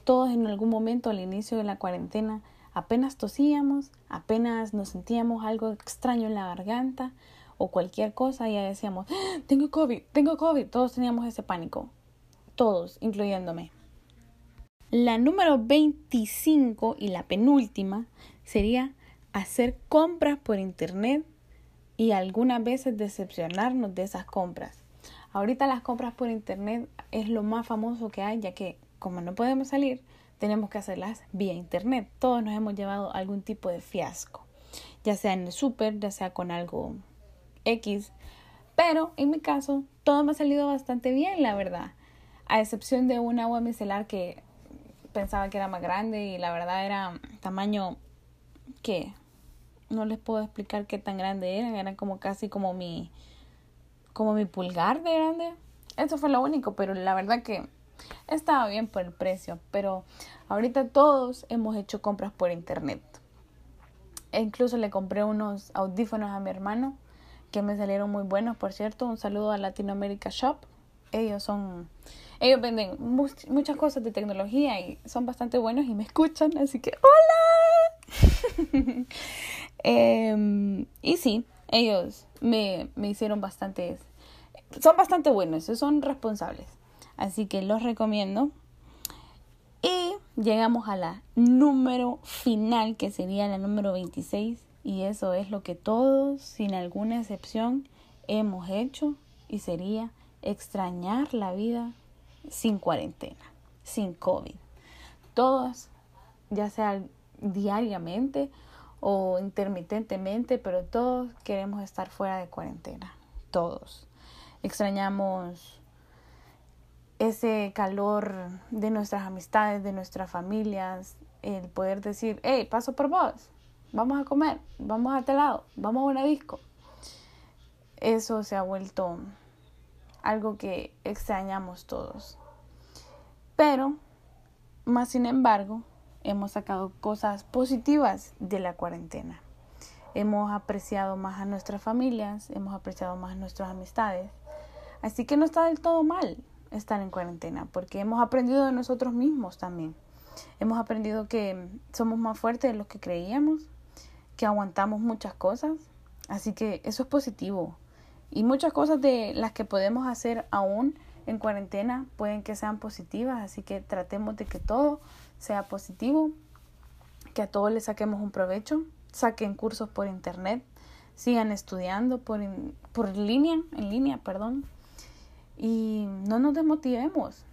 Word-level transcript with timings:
Todos 0.03 0.29
en 0.31 0.45
algún 0.45 0.69
momento 0.69 1.09
al 1.09 1.19
inicio 1.19 1.57
de 1.57 1.63
la 1.63 1.77
cuarentena 1.77 2.41
apenas 2.73 3.17
tosíamos, 3.17 3.91
apenas 4.07 4.73
nos 4.73 4.89
sentíamos 4.89 5.43
algo 5.43 5.71
extraño 5.71 6.27
en 6.27 6.35
la 6.35 6.45
garganta 6.45 7.11
o 7.59 7.67
cualquier 7.67 8.15
cosa 8.15 8.49
ya 8.49 8.63
decíamos, 8.63 9.05
¡Ah! 9.11 9.39
tengo 9.45 9.69
COVID, 9.69 10.01
tengo 10.11 10.37
COVID. 10.37 10.65
Todos 10.65 10.93
teníamos 10.93 11.27
ese 11.27 11.43
pánico 11.43 11.89
todos, 12.59 12.97
incluyéndome. 12.99 13.71
La 14.91 15.17
número 15.17 15.57
25 15.63 16.97
y 16.99 17.07
la 17.07 17.23
penúltima 17.23 18.05
sería 18.43 18.91
hacer 19.31 19.77
compras 19.87 20.39
por 20.43 20.59
internet 20.59 21.23
y 21.95 22.11
algunas 22.11 22.61
veces 22.61 22.97
decepcionarnos 22.97 23.95
de 23.95 24.03
esas 24.03 24.25
compras. 24.25 24.77
Ahorita 25.31 25.67
las 25.67 25.79
compras 25.79 26.13
por 26.15 26.29
internet 26.29 26.89
es 27.11 27.29
lo 27.29 27.43
más 27.43 27.65
famoso 27.65 28.09
que 28.09 28.23
hay, 28.23 28.41
ya 28.41 28.53
que 28.53 28.77
como 28.99 29.21
no 29.21 29.35
podemos 29.35 29.69
salir, 29.69 30.01
tenemos 30.37 30.69
que 30.69 30.79
hacerlas 30.79 31.23
vía 31.31 31.53
internet. 31.53 32.09
Todos 32.19 32.43
nos 32.43 32.53
hemos 32.53 32.75
llevado 32.75 33.15
algún 33.15 33.41
tipo 33.41 33.69
de 33.69 33.79
fiasco, 33.79 34.45
ya 35.05 35.15
sea 35.15 35.31
en 35.31 35.45
el 35.45 35.53
súper, 35.53 35.97
ya 35.97 36.11
sea 36.11 36.33
con 36.33 36.51
algo 36.51 36.95
X. 37.65 38.11
Pero 38.75 39.11
en 39.17 39.29
mi 39.29 39.39
caso, 39.39 39.83
todo 40.03 40.23
me 40.23 40.31
ha 40.31 40.35
salido 40.35 40.67
bastante 40.67 41.11
bien, 41.11 41.41
la 41.41 41.55
verdad 41.55 41.91
a 42.49 42.59
excepción 42.59 43.07
de 43.07 43.19
un 43.19 43.39
agua 43.39 43.61
micelar 43.61 44.07
que 44.07 44.41
pensaba 45.13 45.49
que 45.49 45.57
era 45.57 45.67
más 45.67 45.81
grande 45.81 46.25
y 46.25 46.37
la 46.37 46.51
verdad 46.51 46.85
era 46.85 47.19
tamaño 47.39 47.95
que 48.81 49.13
no 49.89 50.05
les 50.05 50.17
puedo 50.17 50.43
explicar 50.43 50.87
qué 50.87 50.97
tan 50.97 51.17
grande 51.17 51.59
eran, 51.59 51.75
eran 51.75 51.95
como 51.95 52.19
casi 52.19 52.49
como 52.49 52.73
mi 52.73 53.11
como 54.13 54.33
mi 54.33 54.45
pulgar 54.45 55.01
de 55.03 55.13
grande. 55.13 55.53
Eso 55.95 56.17
fue 56.17 56.29
lo 56.29 56.41
único, 56.41 56.73
pero 56.73 56.93
la 56.93 57.13
verdad 57.13 57.43
que 57.43 57.69
estaba 58.27 58.67
bien 58.67 58.87
por 58.87 59.03
el 59.03 59.11
precio, 59.11 59.59
pero 59.71 60.03
ahorita 60.49 60.89
todos 60.89 61.45
hemos 61.49 61.75
hecho 61.75 62.01
compras 62.01 62.31
por 62.31 62.51
internet. 62.51 63.01
E 64.31 64.41
incluso 64.41 64.77
le 64.77 64.89
compré 64.89 65.23
unos 65.23 65.71
audífonos 65.75 66.31
a 66.31 66.39
mi 66.39 66.49
hermano 66.49 66.97
que 67.51 67.61
me 67.61 67.77
salieron 67.77 68.09
muy 68.09 68.23
buenos, 68.23 68.57
por 68.57 68.73
cierto. 68.73 69.05
Un 69.07 69.17
saludo 69.17 69.51
a 69.51 69.57
Latinoamérica 69.57 70.29
Shop. 70.29 70.57
Ellos 71.11 71.43
son 71.43 71.89
ellos 72.39 72.61
venden 72.61 72.95
muchas 72.99 73.75
cosas 73.75 74.03
de 74.03 74.11
tecnología 74.11 74.79
y 74.79 74.97
son 75.05 75.25
bastante 75.25 75.57
buenos 75.57 75.85
y 75.85 75.93
me 75.93 76.03
escuchan, 76.03 76.57
así 76.57 76.79
que 76.79 76.93
¡Hola! 77.01 77.19
Em, 79.83 80.85
y 81.01 81.17
sí, 81.17 81.45
ellos 81.69 82.25
me, 82.41 82.89
me 82.95 83.09
hicieron 83.09 83.41
bastantes... 83.41 84.01
Son 84.81 84.95
bastante 84.97 85.29
buenos, 85.29 85.65
son 85.65 86.01
responsables. 86.01 86.67
Así 87.17 87.45
que 87.45 87.61
los 87.61 87.81
recomiendo. 87.83 88.51
Y 89.81 90.15
llegamos 90.35 90.87
a 90.87 90.95
la 90.95 91.23
número 91.35 92.19
final, 92.23 92.97
que 92.97 93.09
sería 93.11 93.47
la 93.47 93.57
número 93.57 93.93
26. 93.93 94.59
Y 94.89 95.03
eso 95.03 95.35
es 95.35 95.51
lo 95.51 95.61
que 95.61 95.75
todos, 95.75 96.41
sin 96.41 96.73
alguna 96.73 97.19
excepción, 97.19 97.87
hemos 98.27 98.69
hecho. 98.69 99.13
Y 99.47 99.59
sería 99.59 100.09
extrañar 100.41 101.31
la 101.35 101.53
vida 101.53 101.93
sin 102.49 102.79
cuarentena, 102.79 103.53
sin 103.83 104.15
COVID. 104.15 104.55
Todos, 105.35 105.89
ya 106.49 106.71
sea 106.71 107.03
diariamente 107.39 108.49
o 108.99 109.37
intermitentemente, 109.37 110.57
pero 110.57 110.83
todos 110.83 111.31
queremos 111.43 111.83
estar 111.83 112.09
fuera 112.09 112.37
de 112.37 112.47
cuarentena. 112.47 113.13
Todos. 113.51 114.07
Extrañamos 114.63 115.79
ese 117.19 117.73
calor 117.75 118.49
de 118.71 118.89
nuestras 118.89 119.21
amistades, 119.21 119.83
de 119.83 119.91
nuestras 119.91 120.31
familias, 120.31 121.15
el 121.43 121.69
poder 121.69 122.01
decir, 122.01 122.39
hey, 122.41 122.67
paso 122.67 122.93
por 122.93 123.07
vos, 123.07 123.51
vamos 123.91 124.19
a 124.19 124.25
comer, 124.25 124.59
vamos 124.77 125.15
a 125.15 125.23
tal 125.23 125.37
lado, 125.37 125.63
vamos 125.75 126.01
a 126.01 126.05
una 126.05 126.23
disco. 126.23 126.59
Eso 127.97 128.43
se 128.43 128.55
ha 128.55 128.61
vuelto 128.61 129.17
algo 130.21 130.57
que 130.57 130.93
extrañamos 131.03 131.85
todos. 131.85 132.37
Pero, 133.55 133.95
más 134.85 135.09
sin 135.09 135.25
embargo, 135.25 135.81
hemos 136.23 136.51
sacado 136.51 136.91
cosas 137.01 137.43
positivas 137.43 138.33
de 138.39 138.59
la 138.59 138.73
cuarentena. 138.73 139.41
Hemos 140.13 140.51
apreciado 140.51 141.17
más 141.17 141.39
a 141.39 141.45
nuestras 141.45 141.81
familias, 141.81 142.49
hemos 142.51 142.73
apreciado 142.73 143.15
más 143.15 143.35
nuestras 143.37 143.69
amistades. 143.69 144.31
Así 145.01 145.25
que 145.25 145.37
no 145.37 145.45
está 145.45 145.65
del 145.65 145.79
todo 145.79 146.03
mal 146.03 146.37
estar 146.71 147.01
en 147.01 147.09
cuarentena, 147.09 147.67
porque 147.71 147.99
hemos 147.99 148.21
aprendido 148.21 148.65
de 148.65 148.71
nosotros 148.71 149.13
mismos 149.13 149.57
también. 149.57 149.95
Hemos 150.59 150.77
aprendido 150.77 151.27
que 151.27 151.67
somos 151.93 152.17
más 152.17 152.39
fuertes 152.39 152.71
de 152.71 152.77
lo 152.77 152.87
que 152.87 152.99
creíamos, 152.99 153.69
que 154.39 154.45
aguantamos 154.45 155.01
muchas 155.01 155.33
cosas. 155.33 155.73
Así 156.29 156.53
que 156.53 156.79
eso 156.85 157.03
es 157.03 157.09
positivo. 157.09 157.75
Y 158.31 158.43
muchas 158.43 158.71
cosas 158.71 159.01
de 159.01 159.33
las 159.35 159.51
que 159.51 159.65
podemos 159.65 160.07
hacer 160.07 160.47
aún 160.49 160.97
en 161.25 161.39
cuarentena 161.39 162.05
pueden 162.15 162.41
que 162.41 162.55
sean 162.55 162.79
positivas, 162.79 163.43
así 163.43 163.63
que 163.63 163.81
tratemos 163.81 164.37
de 164.37 164.45
que 164.45 164.59
todo 164.59 165.01
sea 165.39 165.63
positivo, 165.63 166.31
que 167.33 167.41
a 167.41 167.47
todos 167.47 167.69
le 167.69 167.81
saquemos 167.81 168.21
un 168.21 168.31
provecho, 168.31 168.83
saquen 169.11 169.55
cursos 169.55 169.89
por 169.89 170.07
internet 170.07 170.63
sigan 171.19 171.51
estudiando 171.51 172.19
por, 172.19 172.39
por 172.93 173.09
línea, 173.09 173.55
en 173.73 173.89
línea, 173.89 174.19
perdón, 174.19 174.63
y 175.57 176.05
no 176.25 176.39
nos 176.39 176.53
desmotivemos. 176.53 177.43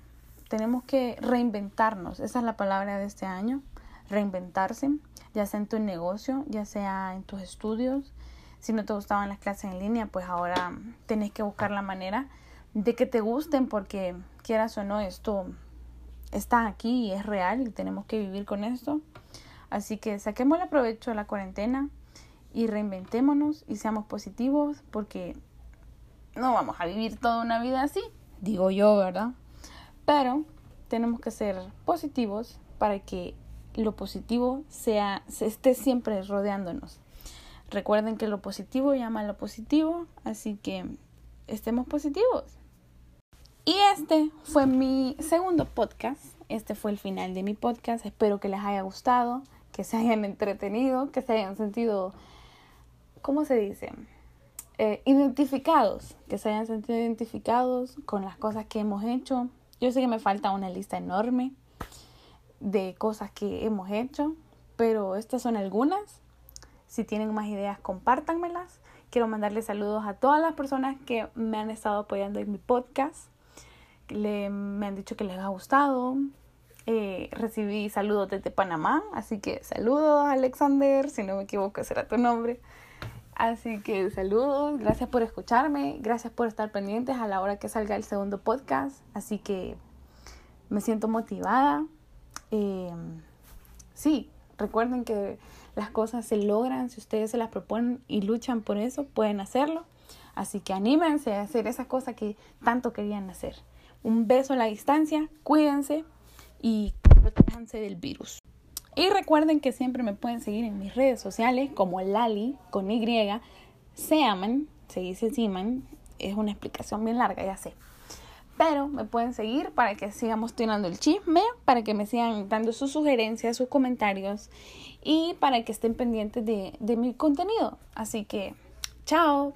Tenemos 0.48 0.84
que 0.84 1.16
reinventarnos, 1.20 2.20
esa 2.20 2.38
es 2.38 2.44
la 2.44 2.56
palabra 2.56 2.98
de 2.98 3.06
este 3.06 3.26
año, 3.26 3.62
reinventarse, 4.08 4.92
ya 5.36 5.44
sea 5.44 5.60
en 5.60 5.66
tu 5.66 5.78
negocio, 5.78 6.46
ya 6.48 6.64
sea 6.64 7.14
en 7.14 7.22
tus 7.22 7.42
estudios. 7.42 8.14
Si 8.58 8.72
no 8.72 8.86
te 8.86 8.94
gustaban 8.94 9.28
las 9.28 9.38
clases 9.38 9.70
en 9.70 9.78
línea, 9.78 10.06
pues 10.06 10.24
ahora 10.24 10.72
tenés 11.04 11.30
que 11.30 11.42
buscar 11.42 11.70
la 11.70 11.82
manera 11.82 12.26
de 12.72 12.94
que 12.94 13.04
te 13.04 13.20
gusten 13.20 13.68
porque 13.68 14.16
quieras 14.42 14.78
o 14.78 14.82
no, 14.84 14.98
esto 14.98 15.44
está 16.32 16.66
aquí 16.66 17.08
y 17.08 17.12
es 17.12 17.26
real 17.26 17.68
y 17.68 17.70
tenemos 17.70 18.06
que 18.06 18.18
vivir 18.18 18.46
con 18.46 18.64
esto. 18.64 19.02
Así 19.68 19.98
que 19.98 20.18
saquemos 20.18 20.58
el 20.58 20.70
provecho 20.70 21.10
de 21.10 21.16
la 21.16 21.26
cuarentena 21.26 21.90
y 22.54 22.66
reinventémonos 22.66 23.66
y 23.68 23.76
seamos 23.76 24.06
positivos 24.06 24.82
porque 24.90 25.36
no 26.34 26.54
vamos 26.54 26.76
a 26.78 26.86
vivir 26.86 27.20
toda 27.20 27.42
una 27.42 27.60
vida 27.60 27.82
así, 27.82 28.00
digo 28.40 28.70
yo, 28.70 28.96
¿verdad? 28.96 29.32
Pero 30.06 30.44
tenemos 30.88 31.20
que 31.20 31.30
ser 31.30 31.60
positivos 31.84 32.58
para 32.78 33.00
que 33.00 33.34
lo 33.82 33.92
positivo 33.92 34.62
sea 34.68 35.22
se 35.28 35.46
esté 35.46 35.74
siempre 35.74 36.22
rodeándonos. 36.22 36.98
Recuerden 37.70 38.16
que 38.16 38.28
lo 38.28 38.40
positivo 38.40 38.94
llama 38.94 39.20
a 39.20 39.24
lo 39.24 39.36
positivo, 39.36 40.06
así 40.24 40.56
que 40.62 40.86
estemos 41.46 41.86
positivos. 41.86 42.44
Y 43.64 43.74
este 43.92 44.30
fue 44.44 44.66
mi 44.66 45.16
segundo 45.18 45.64
podcast. 45.64 46.24
Este 46.48 46.76
fue 46.76 46.92
el 46.92 46.98
final 46.98 47.34
de 47.34 47.42
mi 47.42 47.54
podcast. 47.54 48.06
Espero 48.06 48.38
que 48.38 48.48
les 48.48 48.60
haya 48.60 48.82
gustado, 48.82 49.42
que 49.72 49.82
se 49.82 49.96
hayan 49.96 50.24
entretenido, 50.24 51.10
que 51.10 51.22
se 51.22 51.32
hayan 51.32 51.56
sentido, 51.56 52.12
¿cómo 53.22 53.44
se 53.44 53.56
dice? 53.56 53.92
Eh, 54.78 55.02
identificados, 55.04 56.14
que 56.28 56.38
se 56.38 56.50
hayan 56.50 56.68
sentido 56.68 56.98
identificados 56.98 57.96
con 58.04 58.22
las 58.22 58.36
cosas 58.36 58.66
que 58.66 58.78
hemos 58.78 59.02
hecho. 59.02 59.48
Yo 59.80 59.90
sé 59.90 60.00
que 60.00 60.06
me 60.06 60.20
falta 60.20 60.52
una 60.52 60.70
lista 60.70 60.96
enorme 60.98 61.52
de 62.60 62.94
cosas 62.98 63.30
que 63.30 63.64
hemos 63.64 63.90
hecho, 63.90 64.34
pero 64.76 65.16
estas 65.16 65.42
son 65.42 65.56
algunas. 65.56 66.20
Si 66.86 67.04
tienen 67.04 67.32
más 67.34 67.46
ideas, 67.46 67.78
compártanmelas. 67.80 68.80
Quiero 69.10 69.28
mandarle 69.28 69.62
saludos 69.62 70.04
a 70.06 70.14
todas 70.14 70.40
las 70.40 70.54
personas 70.54 70.96
que 71.06 71.28
me 71.34 71.58
han 71.58 71.70
estado 71.70 72.00
apoyando 72.00 72.40
en 72.40 72.50
mi 72.50 72.58
podcast 72.58 73.28
le, 74.08 74.50
me 74.50 74.86
han 74.86 74.94
dicho 74.94 75.16
que 75.16 75.24
les 75.24 75.38
ha 75.38 75.48
gustado. 75.48 76.16
Eh, 76.86 77.28
recibí 77.32 77.88
saludos 77.90 78.28
desde 78.28 78.50
Panamá, 78.50 79.02
así 79.12 79.40
que 79.40 79.62
saludos 79.64 80.26
Alexander, 80.26 81.10
si 81.10 81.24
no 81.24 81.36
me 81.36 81.42
equivoco 81.42 81.82
será 81.82 82.06
tu 82.06 82.16
nombre. 82.16 82.60
Así 83.34 83.80
que 83.82 84.10
saludos, 84.10 84.78
gracias 84.78 85.10
por 85.10 85.22
escucharme, 85.22 85.98
gracias 86.00 86.32
por 86.32 86.46
estar 86.46 86.72
pendientes 86.72 87.16
a 87.16 87.26
la 87.26 87.40
hora 87.40 87.58
que 87.58 87.68
salga 87.68 87.96
el 87.96 88.04
segundo 88.04 88.40
podcast. 88.40 89.02
Así 89.14 89.38
que 89.38 89.76
me 90.70 90.80
siento 90.80 91.08
motivada. 91.08 91.84
Eh, 92.50 92.90
sí, 93.94 94.30
recuerden 94.58 95.04
que 95.04 95.38
las 95.74 95.90
cosas 95.90 96.24
se 96.26 96.36
logran, 96.36 96.90
si 96.90 97.00
ustedes 97.00 97.30
se 97.30 97.36
las 97.36 97.50
proponen 97.50 98.00
y 98.08 98.22
luchan 98.22 98.62
por 98.62 98.78
eso, 98.78 99.04
pueden 99.04 99.40
hacerlo. 99.40 99.84
Así 100.34 100.60
que 100.60 100.72
anímense 100.72 101.34
a 101.34 101.42
hacer 101.42 101.66
esas 101.66 101.86
cosas 101.86 102.14
que 102.14 102.36
tanto 102.62 102.92
querían 102.92 103.30
hacer. 103.30 103.56
Un 104.02 104.26
beso 104.26 104.52
a 104.52 104.56
la 104.56 104.66
distancia, 104.66 105.28
cuídense 105.42 106.04
y 106.60 106.94
protéjanse 107.22 107.80
del 107.80 107.96
virus. 107.96 108.38
Y 108.94 109.10
recuerden 109.10 109.60
que 109.60 109.72
siempre 109.72 110.02
me 110.02 110.14
pueden 110.14 110.40
seguir 110.40 110.64
en 110.64 110.78
mis 110.78 110.94
redes 110.94 111.20
sociales 111.20 111.70
como 111.74 112.00
Lali 112.00 112.56
con 112.70 112.90
Y, 112.90 113.30
Seaman, 113.94 114.68
se 114.88 115.00
dice 115.00 115.30
Seaman, 115.30 115.86
es 116.18 116.34
una 116.34 116.52
explicación 116.52 117.04
bien 117.04 117.18
larga, 117.18 117.44
ya 117.44 117.56
sé. 117.56 117.74
Pero 118.56 118.88
me 118.88 119.04
pueden 119.04 119.34
seguir 119.34 119.70
para 119.70 119.96
que 119.96 120.10
sigamos 120.12 120.54
tirando 120.54 120.88
el 120.88 120.98
chisme, 120.98 121.42
para 121.64 121.82
que 121.82 121.94
me 121.94 122.06
sigan 122.06 122.48
dando 122.48 122.72
sus 122.72 122.92
sugerencias, 122.92 123.56
sus 123.56 123.68
comentarios 123.68 124.50
y 125.02 125.34
para 125.40 125.64
que 125.64 125.72
estén 125.72 125.94
pendientes 125.94 126.44
de, 126.44 126.74
de 126.80 126.96
mi 126.96 127.12
contenido. 127.14 127.78
Así 127.94 128.24
que, 128.24 128.54
chao. 129.04 129.52